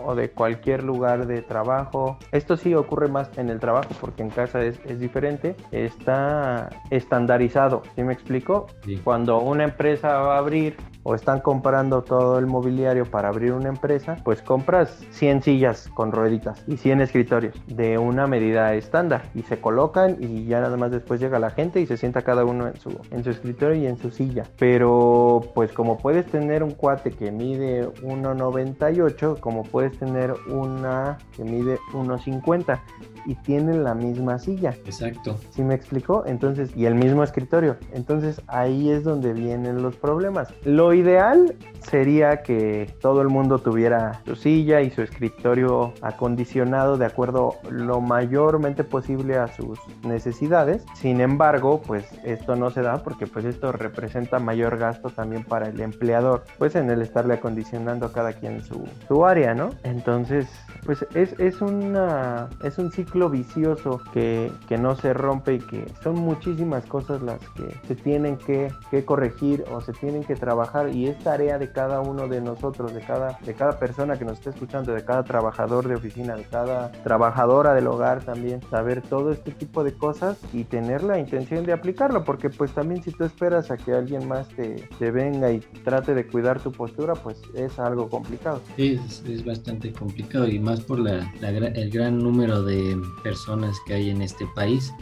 o, 0.03 0.15
de 0.15 0.29
cualquier 0.29 0.83
lugar 0.83 1.25
de 1.25 1.41
trabajo, 1.41 2.17
esto 2.31 2.57
sí 2.57 2.73
ocurre 2.75 2.88
más 3.09 3.29
en 3.37 3.49
el 3.49 3.59
trabajo 3.59 3.89
porque 4.01 4.23
en 4.23 4.29
casa 4.29 4.61
es, 4.61 4.79
es 4.85 4.99
diferente, 4.99 5.55
está 5.71 6.69
estandarizado. 6.89 7.83
¿Sí 7.95 8.03
me 8.03 8.13
explico? 8.13 8.67
Cuando 9.03 9.39
una 9.39 9.63
empresa 9.63 10.17
va 10.19 10.35
a 10.35 10.37
abrir 10.39 10.75
o 11.03 11.15
están 11.15 11.39
comprando 11.39 12.03
todo 12.03 12.39
el 12.39 12.45
mobiliario 12.45 13.05
para 13.05 13.29
abrir 13.29 13.53
una 13.53 13.69
empresa, 13.69 14.17
pues 14.23 14.41
compras 14.41 14.99
100 15.11 15.43
sillas 15.43 15.89
con 15.93 16.11
rueditas 16.11 16.63
y 16.67 16.77
100 16.77 17.01
escritorios 17.01 17.55
de 17.67 17.97
una 17.97 18.27
medida 18.27 18.73
estándar 18.73 19.23
y 19.33 19.43
se 19.43 19.59
colocan 19.59 20.17
y 20.19 20.45
ya 20.45 20.61
nada 20.61 20.77
más 20.77 20.91
después 20.91 21.19
llega 21.19 21.39
la 21.39 21.51
gente 21.51 21.79
y 21.79 21.85
se 21.85 21.97
sienta 21.97 22.21
cada 22.21 22.45
uno 22.45 22.67
en 22.67 22.77
su, 22.79 22.97
en 23.11 23.23
su 23.23 23.29
escritorio 23.29 23.81
y 23.81 23.87
en 23.87 23.97
su 23.97 24.11
silla. 24.11 24.43
Pero 24.57 25.41
pues 25.53 25.71
como 25.71 25.97
puedes 25.97 26.25
tener 26.25 26.63
un 26.63 26.71
cuate 26.71 27.11
que 27.11 27.31
mide 27.31 27.87
1,98, 28.01 29.39
como 29.39 29.63
puedes 29.63 29.97
tener 29.97 30.33
una 30.49 31.17
que 31.35 31.43
mide 31.43 31.77
1,50 31.93 32.79
y 33.25 33.35
tienen 33.35 33.83
la 33.83 33.93
misma 33.93 34.39
silla. 34.39 34.75
Exacto. 34.85 35.37
¿Sí 35.51 35.61
me 35.61 35.75
explicó? 35.75 36.23
Entonces, 36.25 36.75
y 36.75 36.85
el 36.85 36.95
mismo 36.95 37.23
escritorio. 37.23 37.77
Entonces 37.93 38.41
ahí 38.47 38.89
es 38.89 39.03
donde 39.03 39.33
vienen 39.33 39.81
los 39.81 39.95
problemas. 39.95 40.53
Lo 40.63 40.88
ideal 40.93 41.55
sería 41.89 42.43
que 42.43 42.93
todo 43.01 43.21
el 43.21 43.29
mundo 43.29 43.59
tuviera 43.59 44.21
su 44.25 44.35
silla 44.35 44.81
y 44.81 44.91
su 44.91 45.01
escritorio 45.01 45.93
acondicionado 46.01 46.97
de 46.97 47.05
acuerdo 47.05 47.55
lo 47.69 48.01
mayormente 48.01 48.83
posible 48.83 49.37
a 49.37 49.47
sus 49.47 49.79
necesidades. 50.03 50.85
Sin 50.93 51.21
embargo, 51.21 51.81
pues 51.85 52.05
esto 52.23 52.55
no 52.55 52.69
se 52.69 52.81
da 52.81 53.03
porque 53.03 53.27
pues 53.27 53.45
esto 53.45 53.71
representa 53.71 54.39
mayor 54.39 54.77
gasto 54.77 55.09
también 55.09 55.43
para 55.43 55.69
el 55.69 55.79
empleador, 55.81 56.43
pues 56.57 56.75
en 56.75 56.89
el 56.89 57.01
estarle 57.01 57.35
acondicionando 57.35 58.07
a 58.07 58.13
cada 58.13 58.33
quien 58.33 58.61
su, 58.61 58.87
su 59.07 59.25
área, 59.25 59.53
¿no? 59.53 59.71
Entonces, 59.83 60.47
pues 60.85 61.05
es, 61.13 61.37
es, 61.39 61.61
una, 61.61 62.49
es 62.63 62.77
un 62.77 62.91
ciclo 62.91 63.29
vicioso 63.29 64.01
que, 64.13 64.51
que 64.67 64.77
no 64.77 64.95
se 64.95 65.13
rompe 65.13 65.55
y 65.55 65.59
que 65.59 65.85
son 66.03 66.15
muchísimas 66.15 66.85
cosas 66.85 67.21
las 67.21 67.39
que 67.49 67.75
se 67.87 67.95
tienen 67.95 68.37
que, 68.37 68.71
que 68.91 69.05
corregir 69.05 69.63
o 69.71 69.81
se 69.81 69.93
tienen 69.93 70.23
que 70.23 70.35
trabajar 70.35 70.93
y 70.93 71.07
es 71.07 71.17
tarea 71.19 71.57
de 71.57 71.71
cada 71.71 72.01
uno 72.01 72.27
de 72.27 72.41
nosotros, 72.41 72.93
de 72.93 73.01
cada, 73.01 73.37
de 73.45 73.53
cada 73.53 73.79
persona 73.79 74.17
que 74.17 74.25
nos 74.25 74.39
está 74.39 74.51
escuchando, 74.51 74.93
de 74.93 75.03
cada 75.03 75.23
trabajador 75.23 75.87
de 75.87 75.95
oficina, 75.95 76.35
de 76.35 76.43
cada 76.43 76.91
trabajadora 77.03 77.73
del 77.73 77.87
hogar 77.87 78.23
también, 78.23 78.61
saber 78.69 79.01
todo 79.01 79.31
este 79.31 79.51
tipo 79.51 79.83
de 79.83 79.93
cosas 79.93 80.37
y 80.53 80.63
tener 80.63 81.03
la 81.03 81.19
intención 81.19 81.65
de 81.65 81.73
aplicarlo, 81.73 82.23
porque 82.23 82.49
pues 82.49 82.73
también 82.73 83.03
si 83.03 83.11
tú 83.11 83.23
esperas 83.23 83.71
a 83.71 83.77
que 83.77 83.93
alguien 83.93 84.27
más 84.27 84.47
te, 84.49 84.87
te 84.97 85.11
venga 85.11 85.51
y 85.51 85.59
trate 85.83 86.13
de 86.13 86.27
cuidar 86.27 86.59
tu 86.59 86.71
postura, 86.71 87.13
pues 87.15 87.41
es 87.53 87.79
algo 87.79 88.09
complicado. 88.09 88.61
Sí, 88.75 88.99
es, 89.05 89.23
es 89.27 89.45
bastante 89.45 89.91
complicado 89.91 90.47
y 90.47 90.59
más 90.59 90.68
por 90.77 90.99
la, 90.99 91.31
la, 91.41 91.49
el 91.49 91.89
gran 91.89 92.19
número 92.19 92.63
de 92.63 92.99
personas 93.23 93.77
que 93.85 93.93
hay 93.95 94.09
en 94.09 94.21
este 94.21 94.45
país. 94.55 94.93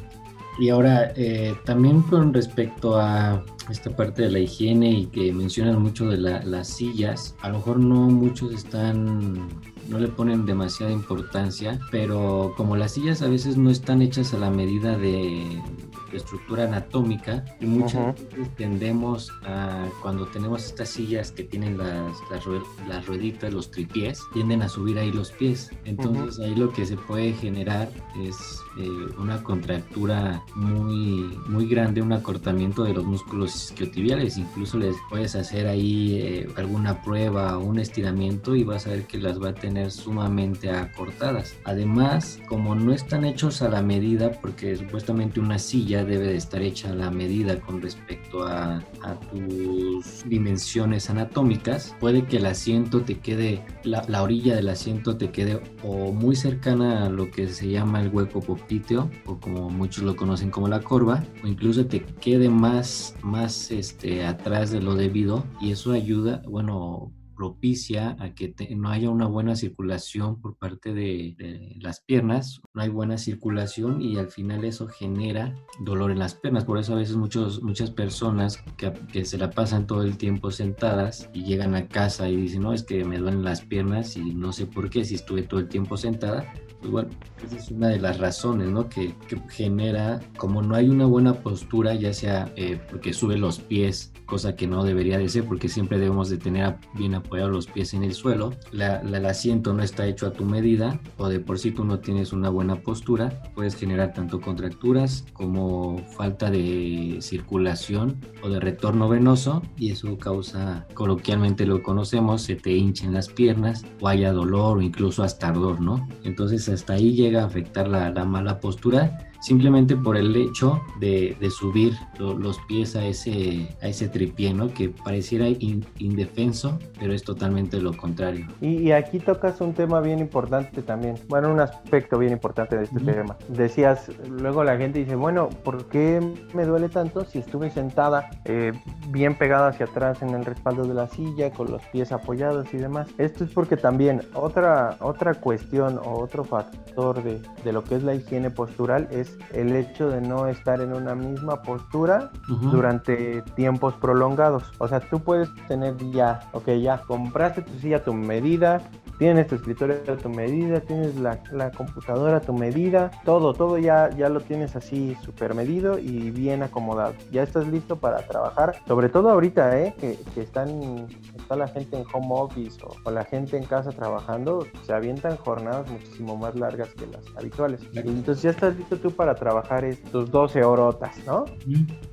Y 0.59 0.69
ahora, 0.69 1.11
eh, 1.15 1.55
también 1.65 2.01
con 2.01 2.33
respecto 2.33 2.99
a 2.99 3.43
esta 3.69 3.95
parte 3.95 4.23
de 4.23 4.31
la 4.31 4.39
higiene 4.39 4.91
y 4.91 5.05
que 5.05 5.31
mencionan 5.31 5.81
mucho 5.81 6.09
de 6.09 6.17
las 6.17 6.67
sillas, 6.67 7.35
a 7.41 7.49
lo 7.49 7.57
mejor 7.57 7.79
no 7.79 7.95
muchos 8.09 8.53
están, 8.53 9.49
no 9.87 9.99
le 9.99 10.07
ponen 10.07 10.45
demasiada 10.45 10.91
importancia, 10.91 11.79
pero 11.91 12.53
como 12.57 12.75
las 12.75 12.93
sillas 12.93 13.21
a 13.21 13.27
veces 13.27 13.57
no 13.57 13.69
están 13.69 14.01
hechas 14.01 14.33
a 14.33 14.39
la 14.39 14.49
medida 14.49 14.97
de, 14.97 15.61
estructura 16.13 16.63
anatómica 16.63 17.43
y 17.59 17.65
muchas 17.65 18.15
veces 18.15 18.55
tendemos 18.55 19.31
a 19.43 19.87
cuando 20.01 20.27
tenemos 20.27 20.65
estas 20.65 20.89
sillas 20.89 21.31
que 21.31 21.43
tienen 21.43 21.77
las, 21.77 22.13
las, 22.87 23.05
rueditas, 23.05 23.53
los 23.53 23.71
tripiés, 23.71 24.19
tienden 24.33 24.61
a 24.61 24.69
subir 24.69 24.97
ahí 24.97 25.11
los 25.11 25.31
pies. 25.31 25.71
Entonces 25.85 26.39
ahí 26.39 26.55
lo 26.55 26.71
que 26.71 26.85
se 26.85 26.97
puede 26.97 27.33
generar 27.33 27.89
es 28.23 28.61
eh, 28.79 29.13
una 29.17 29.41
contractura 29.43 30.43
muy, 30.55 31.37
muy 31.47 31.67
grande, 31.67 32.01
un 32.01 32.13
acortamiento 32.13 32.83
de 32.83 32.93
los 32.93 33.05
músculos 33.05 33.55
isquiotibiales. 33.55 34.37
Incluso 34.37 34.77
les 34.77 34.95
puedes 35.09 35.35
hacer 35.35 35.67
ahí 35.67 36.19
eh, 36.21 36.49
alguna 36.55 37.01
prueba 37.01 37.57
o 37.57 37.63
un 37.63 37.79
estiramiento 37.79 38.55
y 38.55 38.63
vas 38.63 38.85
a 38.85 38.91
ver 38.91 39.07
que 39.07 39.17
las 39.17 39.41
va 39.41 39.49
a 39.49 39.53
tener 39.53 39.91
sumamente 39.91 40.69
acortadas. 40.69 41.55
Además, 41.63 42.39
como 42.47 42.75
no 42.75 42.93
están 42.93 43.25
hechos 43.25 43.61
a 43.61 43.69
la 43.69 43.81
medida, 43.81 44.31
porque 44.41 44.75
supuestamente 44.75 45.39
una 45.39 45.57
silla 45.57 46.03
debe 46.05 46.27
de 46.27 46.35
estar 46.35 46.61
hecha 46.61 46.91
a 46.91 46.95
la 46.95 47.09
medida 47.09 47.59
con 47.59 47.81
respecto 47.81 48.43
a, 48.45 48.83
a 49.01 49.19
tus 49.31 50.23
dimensiones 50.29 51.09
anatómicas, 51.09 51.95
puede 51.99 52.25
que 52.25 52.37
el 52.37 52.45
asiento 52.45 53.01
te 53.01 53.19
quede, 53.19 53.65
la, 53.83 54.03
la, 54.07 54.21
orilla 54.21 54.55
del 54.55 54.69
asiento 54.69 55.17
te 55.17 55.31
quede 55.31 55.61
o 55.83 56.11
muy 56.11 56.35
cercana 56.35 57.05
a 57.05 57.09
lo 57.09 57.31
que 57.31 57.47
se 57.47 57.69
llama 57.69 58.01
el 58.01 58.09
hueco 58.09 58.41
o 59.25 59.39
como 59.39 59.69
muchos 59.69 60.03
lo 60.03 60.15
conocen 60.15 60.51
como 60.51 60.67
la 60.67 60.81
corva, 60.81 61.23
o 61.43 61.47
incluso 61.47 61.85
te 61.85 62.03
quede 62.03 62.49
más, 62.49 63.15
más 63.21 63.71
este, 63.71 64.25
atrás 64.25 64.71
de 64.71 64.81
lo 64.81 64.95
debido, 64.95 65.45
y 65.61 65.71
eso 65.71 65.91
ayuda, 65.91 66.41
bueno, 66.47 67.11
propicia 67.37 68.17
a 68.19 68.33
que 68.33 68.53
no 68.75 68.89
haya 68.89 69.09
una 69.09 69.27
buena 69.27 69.55
circulación 69.55 70.41
por 70.41 70.55
parte 70.55 70.93
de, 70.93 71.77
las 71.79 72.01
piernas, 72.01 72.61
no 72.73 72.81
hay 72.81 72.89
buena 72.89 73.17
circulación 73.17 74.01
y 74.01 74.17
al 74.17 74.29
final 74.29 74.65
eso 74.65 74.87
genera 74.87 75.55
dolor 75.79 76.11
en 76.11 76.19
las 76.19 76.33
piernas. 76.33 76.65
Por 76.65 76.79
eso 76.79 76.93
a 76.93 76.97
veces 76.97 77.15
muchos, 77.15 77.61
muchas 77.61 77.91
personas 77.91 78.63
que, 78.75 79.25
se 79.25 79.37
la 79.37 79.51
pasan 79.51 79.87
todo 79.87 80.03
el 80.03 80.17
tiempo 80.17 80.51
sentadas 80.51 81.29
y 81.33 81.43
llegan 81.43 81.75
a 81.75 81.87
casa 81.87 82.27
y 82.29 82.35
dicen, 82.35 82.63
no, 82.63 82.73
es 82.73 82.83
que 82.83 83.05
me 83.05 83.19
duelen 83.19 83.43
las 83.43 83.61
piernas 83.61 84.17
y 84.17 84.33
no 84.33 84.51
sé 84.51 84.65
por 84.65 84.89
qué 84.89 85.05
si 85.05 85.15
estuve 85.15 85.43
todo 85.43 85.59
el 85.59 85.69
tiempo 85.69 85.97
sentada, 85.97 86.51
pues 86.79 86.91
bueno, 86.91 87.09
esa 87.43 87.57
es 87.57 87.71
una 87.71 87.89
de 87.89 87.99
las 87.99 88.19
razones, 88.19 88.69
¿no? 88.69 88.87
Que, 88.89 89.15
que 89.27 89.39
genera, 89.49 90.19
como 90.37 90.61
no 90.61 90.75
hay 90.75 90.89
una 90.89 91.05
buena 91.05 91.33
postura, 91.33 91.93
ya 91.95 92.13
sea 92.13 92.51
eh, 92.55 92.79
porque 92.89 93.13
sube 93.13 93.37
los 93.37 93.59
pies, 93.59 94.13
cosa 94.25 94.55
que 94.55 94.67
no 94.67 94.83
debería 94.83 95.17
de 95.17 95.27
ser, 95.29 95.45
porque 95.45 95.69
siempre 95.69 95.97
debemos 95.97 96.29
de 96.29 96.37
tener 96.37 96.75
bien 96.93 97.15
apoyados 97.27 97.51
los 97.51 97.67
pies 97.67 97.93
en 97.93 98.03
el 98.03 98.13
suelo, 98.13 98.53
la, 98.71 99.01
el 99.01 99.25
asiento 99.25 99.73
no 99.73 99.83
está 99.83 100.07
hecho 100.07 100.25
a 100.25 100.31
tu 100.31 100.45
medida, 100.45 100.99
o 101.17 101.29
de 101.29 101.39
por 101.39 101.59
sí 101.59 101.71
tú 101.71 101.85
no 101.85 101.99
tienes 101.99 102.33
una 102.33 102.49
buena 102.49 102.77
postura, 102.77 103.43
puedes 103.53 103.75
generar 103.75 104.13
tanto 104.13 104.41
contracturas 104.41 105.23
como 105.33 105.99
falta 106.17 106.49
de 106.49 107.19
circulación 107.21 108.19
o 108.41 108.49
de 108.49 108.59
retorno 108.59 109.07
venoso, 109.07 109.61
y 109.77 109.91
eso 109.91 110.17
causa, 110.17 110.87
coloquialmente 110.95 111.67
lo 111.67 111.83
conocemos, 111.83 112.41
se 112.41 112.55
te 112.55 112.71
hinchen 112.71 113.13
las 113.13 113.29
piernas, 113.29 113.85
o 114.01 114.07
haya 114.07 114.31
dolor, 114.31 114.79
o 114.79 114.81
incluso 114.81 115.21
hasta 115.21 115.49
ardor. 115.49 115.67
Entonces 116.23 116.69
hasta 116.69 116.93
ahí 116.93 117.13
llega 117.13 117.43
a 117.43 117.45
afectar 117.45 117.87
la, 117.87 118.09
la 118.09 118.25
mala 118.25 118.59
postura 118.59 119.26
simplemente 119.39 119.95
por 119.95 120.17
el 120.17 120.35
hecho 120.35 120.81
de, 120.99 121.35
subir 121.49 121.93
los 122.19 122.59
pies 122.67 122.95
a 122.95 123.05
ese, 123.05 123.69
a 123.81 123.87
ese 123.87 124.09
tripié, 124.09 124.53
¿no? 124.53 124.73
Que 124.73 124.89
pareciera 124.89 125.47
indefenso, 125.47 126.77
pero 126.99 127.13
es 127.13 127.23
totalmente 127.23 127.79
lo 127.79 127.95
contrario. 127.95 128.45
Y, 128.61 128.91
aquí 128.91 129.19
tocas 129.19 129.61
un 129.61 129.73
tema 129.73 130.01
bien 130.01 130.19
importante 130.19 130.81
también, 130.81 131.15
bueno, 131.27 131.51
un 131.51 131.59
aspecto 131.59 132.17
bien 132.17 132.33
importante 132.33 132.77
de 132.77 132.83
este 132.83 132.99
tema. 132.99 133.37
Decías, 133.47 134.09
luego 134.29 134.63
la 134.63 134.77
gente 134.77 134.99
dice, 134.99 135.15
bueno, 135.15 135.49
¿por 135.63 135.85
qué 135.85 136.19
me 136.53 136.65
duele 136.65 136.89
tanto 136.89 137.25
si 137.25 137.39
estuve 137.39 137.69
sentada 137.69 138.29
eh, 138.45 138.73
bien 139.09 139.35
pegada 139.35 139.69
hacia 139.69 139.85
atrás 139.85 140.21
en 140.21 140.29
el 140.29 140.45
respaldo 140.45 140.85
de 140.85 140.93
la 140.93 141.07
silla, 141.07 141.51
con 141.51 141.71
los 141.71 141.81
pies 141.83 142.11
apoyados 142.11 142.73
y 142.73 142.77
demás? 142.77 143.07
Esto 143.17 143.43
es 143.43 143.51
porque 143.51 143.77
también 143.77 144.21
otra, 144.33 144.97
otra 144.99 145.35
cuestión 145.35 145.99
o 145.99 146.19
otro 146.19 146.43
factor 146.43 147.23
de, 147.23 147.41
de 147.63 147.71
lo 147.71 147.83
que 147.83 147.95
es 147.95 148.03
la 148.03 148.15
higiene 148.15 148.49
postural 148.49 149.07
es 149.11 149.26
el 149.53 149.75
hecho 149.75 150.09
de 150.09 150.21
no 150.21 150.47
estar 150.47 150.81
en 150.81 150.93
una 150.93 151.15
misma 151.15 151.61
postura 151.61 152.31
durante 152.47 153.41
tiempos 153.55 153.93
prolongados. 153.95 154.71
O 154.77 154.87
sea, 154.87 154.99
tú 154.99 155.19
puedes 155.19 155.49
tener 155.67 155.95
ya, 156.11 156.41
ok, 156.53 156.69
ya 156.81 156.99
compraste 156.99 157.61
tu 157.61 157.73
silla 157.79 157.97
a 157.97 158.03
tu 158.03 158.13
medida, 158.13 158.81
tienes 159.17 159.47
tu 159.47 159.55
escritorio 159.55 159.95
a 160.07 160.17
tu 160.17 160.29
medida, 160.29 160.79
tienes 160.81 161.15
la, 161.15 161.39
computadora 161.71 162.37
a 162.37 162.41
tu 162.41 162.53
medida, 162.53 163.11
todo, 163.25 163.53
todo 163.53 163.77
ya, 163.77 164.09
ya 164.11 164.29
lo 164.29 164.41
tienes 164.41 164.75
así 164.75 165.17
súper 165.23 165.53
medido 165.53 165.97
y 165.99 166.31
bien 166.31 166.63
acomodado. 166.63 167.13
Ya 167.31 167.43
estás 167.43 167.67
listo 167.67 167.95
para 167.95 168.25
trabajar, 168.27 168.75
sobre 168.87 169.09
todo 169.09 169.29
ahorita, 169.29 169.79
¿eh? 169.79 169.95
que, 169.99 170.17
que 170.33 170.41
están, 170.41 171.07
está 171.35 171.55
la 171.55 171.67
gente 171.67 171.97
en 171.97 172.05
home 172.13 172.27
office 172.29 172.79
o, 172.83 173.11
la 173.11 173.23
gente 173.23 173.57
en 173.57 173.63
casa 173.63 173.91
trabajando, 173.91 174.65
se 174.83 174.93
avientan 174.93 175.37
jornadas 175.37 175.89
muchísimo 175.89 176.35
más 176.35 176.55
largas 176.55 176.89
que 176.89 177.07
las 177.07 177.23
habituales. 177.35 177.81
Y 177.93 177.99
entonces 177.99 178.43
ya 178.43 178.49
estás 178.51 178.75
listo 178.75 178.97
tú 178.97 179.11
para 179.11 179.35
trabajar 179.35 179.83
estos 179.85 180.29
12 180.29 180.63
horotas, 180.63 181.15
¿no? 181.25 181.45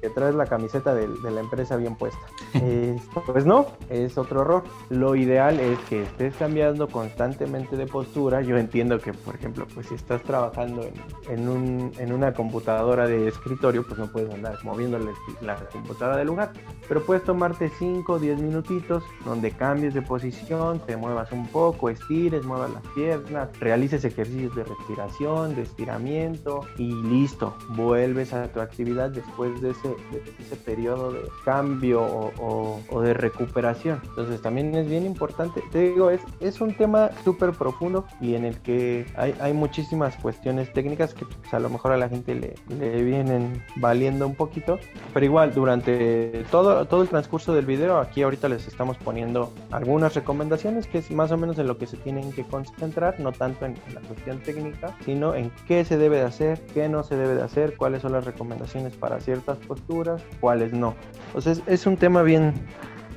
Que 0.00 0.08
traes 0.10 0.34
la 0.34 0.46
camiseta 0.46 0.94
de, 0.94 1.08
la 1.30 1.40
empresa 1.40 1.76
bien 1.76 1.96
puesta. 1.96 2.20
pues 3.26 3.44
no, 3.44 3.66
es 3.90 4.16
otro 4.16 4.42
error. 4.42 4.64
Lo 4.88 5.16
ideal 5.16 5.60
es 5.60 5.78
que 5.88 6.02
estés 6.02 6.34
cambiando 6.36 6.88
constantemente 6.94 7.76
de 7.76 7.86
postura. 7.88 8.40
Yo 8.40 8.56
entiendo 8.56 9.00
que, 9.00 9.12
por 9.12 9.34
ejemplo, 9.34 9.66
pues 9.74 9.88
si 9.88 9.96
estás 9.96 10.22
trabajando 10.22 10.88
en, 11.28 11.48
un, 11.48 11.90
en 11.98 12.12
una 12.12 12.32
computadora 12.32 13.08
de 13.08 13.26
escritorio, 13.26 13.84
pues 13.84 13.98
no 13.98 14.06
puedes 14.12 14.32
andar 14.32 14.56
moviéndole 14.62 15.10
la 15.40 15.56
computadora 15.56 16.18
de 16.18 16.24
lugar. 16.24 16.52
Pero 16.86 17.04
puedes 17.04 17.24
tomarte 17.24 17.68
5 17.68 18.12
o 18.12 18.18
10 18.20 18.40
minutitos 18.40 19.02
donde 19.24 19.50
cambies 19.50 19.92
de 19.92 20.02
posición, 20.02 20.78
te 20.86 20.96
muevas 20.96 21.32
un 21.32 21.48
poco, 21.48 21.90
estires, 21.90 22.44
muevas 22.44 22.70
las 22.70 22.86
piernas, 22.94 23.48
realices 23.58 24.04
ejercicios 24.04 24.54
de 24.54 24.62
respiración, 24.62 25.56
de 25.56 25.62
estiramiento 25.62 26.60
y 26.78 26.92
listo, 26.92 27.56
vuelves 27.70 28.32
a 28.32 28.46
tu 28.52 28.60
actividad 28.60 29.10
después 29.10 29.60
de 29.60 29.70
ese, 29.70 29.96
ese 30.38 30.54
periodo 30.56 31.10
de 31.10 31.22
cambio 31.44 32.02
o, 32.02 32.80
o, 32.88 33.00
de 33.00 33.14
recuperación. 33.14 34.00
Entonces 34.10 34.40
también 34.40 34.72
es 34.76 34.88
bien 34.88 35.04
importante, 35.04 35.60
te 35.72 35.90
digo, 35.90 36.10
es, 36.10 36.20
es 36.38 36.60
un 36.60 36.72
tema 36.74 36.83
tema 36.84 37.10
súper 37.24 37.52
profundo 37.52 38.04
y 38.20 38.34
en 38.34 38.44
el 38.44 38.58
que 38.58 39.06
hay, 39.16 39.34
hay 39.40 39.54
muchísimas 39.54 40.16
cuestiones 40.16 40.70
técnicas 40.70 41.14
que 41.14 41.24
pues, 41.24 41.54
a 41.54 41.58
lo 41.58 41.70
mejor 41.70 41.92
a 41.92 41.96
la 41.96 42.10
gente 42.10 42.34
le, 42.34 42.56
le, 42.68 43.02
vienen 43.02 43.62
valiendo 43.76 44.26
un 44.26 44.34
poquito. 44.34 44.78
Pero 45.14 45.24
igual, 45.24 45.54
durante 45.54 46.44
todo, 46.50 46.84
todo 46.84 47.00
el 47.00 47.08
transcurso 47.08 47.54
del 47.54 47.64
video, 47.64 47.98
aquí 47.98 48.20
ahorita 48.22 48.50
les 48.50 48.68
estamos 48.68 48.98
poniendo 48.98 49.50
algunas 49.70 50.14
recomendaciones 50.14 50.86
que 50.86 50.98
es 50.98 51.10
más 51.10 51.32
o 51.32 51.38
menos 51.38 51.58
en 51.58 51.68
lo 51.68 51.78
que 51.78 51.86
se 51.86 51.96
tienen 51.96 52.30
que 52.32 52.44
concentrar, 52.44 53.18
no 53.18 53.32
tanto 53.32 53.64
en, 53.64 53.76
la 53.94 54.02
cuestión 54.02 54.40
técnica, 54.40 54.94
sino 55.06 55.34
en 55.34 55.50
qué 55.66 55.86
se 55.86 55.96
debe 55.96 56.16
de 56.16 56.24
hacer, 56.24 56.60
qué 56.74 56.90
no 56.90 57.02
se 57.02 57.16
debe 57.16 57.34
de 57.34 57.42
hacer, 57.42 57.78
cuáles 57.78 58.02
son 58.02 58.12
las 58.12 58.26
recomendaciones 58.26 58.94
para 58.94 59.20
ciertas 59.20 59.56
posturas, 59.56 60.22
cuáles 60.38 60.74
no. 60.74 60.94
Entonces 61.28 61.62
es 61.66 61.86
un 61.86 61.96
tema 61.96 62.22
bien 62.22 62.52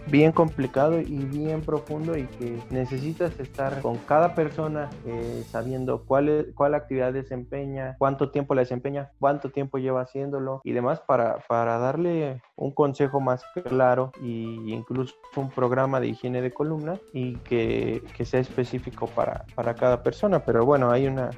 bien 0.09 0.31
complicado 0.31 0.99
y 0.99 1.17
bien 1.25 1.61
profundo 1.61 2.17
y 2.17 2.25
que 2.25 2.59
necesitas 2.69 3.39
estar 3.39 3.81
con 3.81 3.97
cada 3.97 4.35
persona 4.35 4.89
eh, 5.05 5.43
sabiendo 5.49 6.03
cuál, 6.05 6.53
cuál 6.55 6.75
actividad 6.75 7.13
desempeña, 7.13 7.95
cuánto 7.97 8.31
tiempo 8.31 8.55
la 8.55 8.61
desempeña, 8.61 9.11
cuánto 9.19 9.49
tiempo 9.51 9.77
lleva 9.77 10.01
haciéndolo 10.01 10.61
y 10.63 10.71
demás 10.71 11.01
para, 11.01 11.39
para 11.47 11.77
darle 11.77 12.41
un 12.55 12.71
consejo 12.71 13.19
más 13.19 13.43
claro 13.65 14.11
y 14.21 14.73
incluso 14.73 15.15
un 15.35 15.49
programa 15.49 15.99
de 15.99 16.07
higiene 16.07 16.41
de 16.41 16.51
columna 16.51 16.97
y 17.13 17.35
que, 17.37 18.03
que 18.15 18.25
sea 18.25 18.39
específico 18.39 19.07
para, 19.07 19.45
para 19.55 19.75
cada 19.75 20.03
persona. 20.03 20.39
Pero 20.39 20.65
bueno, 20.65 20.91
hay 20.91 21.07
una, 21.07 21.29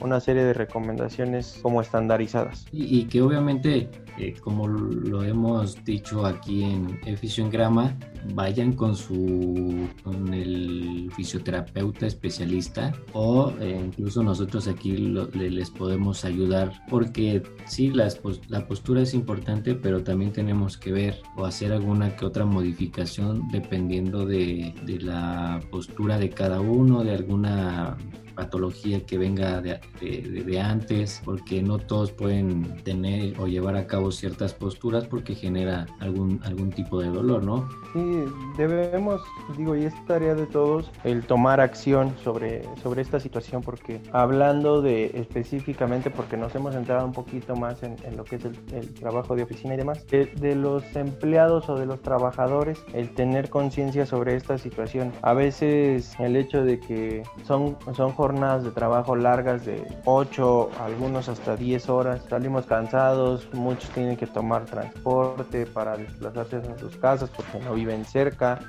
una 0.00 0.20
serie 0.20 0.44
de 0.44 0.52
recomendaciones 0.52 1.58
como 1.62 1.80
estandarizadas. 1.80 2.66
Y, 2.72 3.04
que 3.06 3.22
obviamente, 3.22 3.88
eh, 4.18 4.34
como 4.40 4.66
lo 4.66 5.22
hemos 5.22 5.84
dicho 5.84 6.26
aquí 6.26 6.64
en 6.64 7.50
Grama, 7.50 7.96
vayan 8.34 8.72
con 8.72 8.96
su 8.96 9.88
con 10.02 10.32
el 10.34 11.10
fisioterapeuta 11.14 12.06
especialista 12.06 12.92
o 13.12 13.52
eh, 13.60 13.80
incluso 13.84 14.22
nosotros 14.22 14.68
aquí 14.68 14.96
les 14.96 15.70
podemos 15.70 16.24
ayudar 16.24 16.72
porque 16.88 17.42
sí 17.66 17.90
la 17.90 18.66
postura 18.66 19.02
es 19.02 19.14
importante 19.14 19.74
pero 19.74 20.02
también 20.02 20.32
tenemos 20.32 20.76
que 20.76 20.92
ver 20.92 21.20
o 21.36 21.44
hacer 21.44 21.72
alguna 21.72 22.16
que 22.16 22.24
otra 22.24 22.44
modificación 22.44 23.48
dependiendo 23.48 24.26
de, 24.26 24.74
de 24.84 25.00
la 25.00 25.60
postura 25.70 26.18
de 26.18 26.30
cada 26.30 26.60
uno 26.60 27.04
de 27.04 27.12
alguna 27.12 27.96
patología 28.38 29.04
que 29.04 29.18
venga 29.18 29.60
de, 29.60 29.80
de, 30.00 30.60
antes, 30.60 31.20
porque 31.24 31.60
no 31.60 31.78
todos 31.78 32.12
pueden 32.12 32.76
tener 32.84 33.34
o 33.40 33.48
llevar 33.48 33.74
a 33.74 33.88
cabo 33.88 34.07
ciertas 34.16 34.54
posturas 34.54 35.06
porque 35.06 35.34
genera 35.34 35.86
algún, 36.00 36.40
algún 36.44 36.70
tipo 36.70 37.00
de 37.00 37.08
dolor, 37.08 37.42
¿no? 37.42 37.68
Sí, 37.92 38.24
debemos, 38.56 39.20
digo, 39.56 39.76
y 39.76 39.84
es 39.84 40.06
tarea 40.06 40.34
de 40.34 40.46
todos 40.46 40.90
el 41.04 41.22
tomar 41.24 41.60
acción 41.60 42.14
sobre, 42.22 42.62
sobre 42.82 43.02
esta 43.02 43.20
situación, 43.20 43.62
porque 43.62 44.00
hablando 44.12 44.82
de 44.82 45.06
específicamente, 45.14 46.10
porque 46.10 46.36
nos 46.36 46.54
hemos 46.54 46.74
entrado 46.74 47.06
un 47.06 47.12
poquito 47.12 47.56
más 47.56 47.82
en, 47.82 47.96
lo 48.16 48.24
que 48.24 48.36
es 48.36 48.44
el, 48.44 48.94
trabajo 48.94 49.36
de 49.36 49.42
oficina 49.42 49.74
y 49.74 49.76
demás, 49.76 50.06
de, 50.06 50.26
de 50.26 50.54
los 50.54 50.84
empleados 50.96 51.68
o 51.68 51.76
de 51.76 51.86
los 51.86 52.00
trabajadores, 52.02 52.82
el 52.92 53.10
tener 53.14 53.48
conciencia 53.48 54.06
sobre 54.06 54.34
esta 54.34 54.58
situación. 54.58 55.12
A 55.22 55.34
veces 55.34 56.14
el 56.18 56.36
hecho 56.36 56.64
de 56.64 56.80
que 56.80 57.22
son, 57.46 57.76
son 57.96 58.12
jornadas 58.12 58.64
de 58.64 58.70
trabajo 58.70 59.16
largas 59.16 59.64
de 59.64 59.82
8, 60.04 60.70
algunos 60.80 61.28
hasta 61.28 61.56
10 61.56 61.88
horas. 61.88 62.22
Salimos 62.28 62.66
cansados, 62.66 63.48
muchos 63.52 63.90
tienen 63.98 64.16
que 64.16 64.28
tomar 64.28 64.64
transporte 64.64 65.66
para 65.66 65.96
desplazarse 65.96 66.56
a 66.56 66.78
sus 66.78 66.96
casas 66.98 67.28
porque 67.30 67.58
no 67.58 67.74
viven 67.74 68.04
cerca 68.04 68.60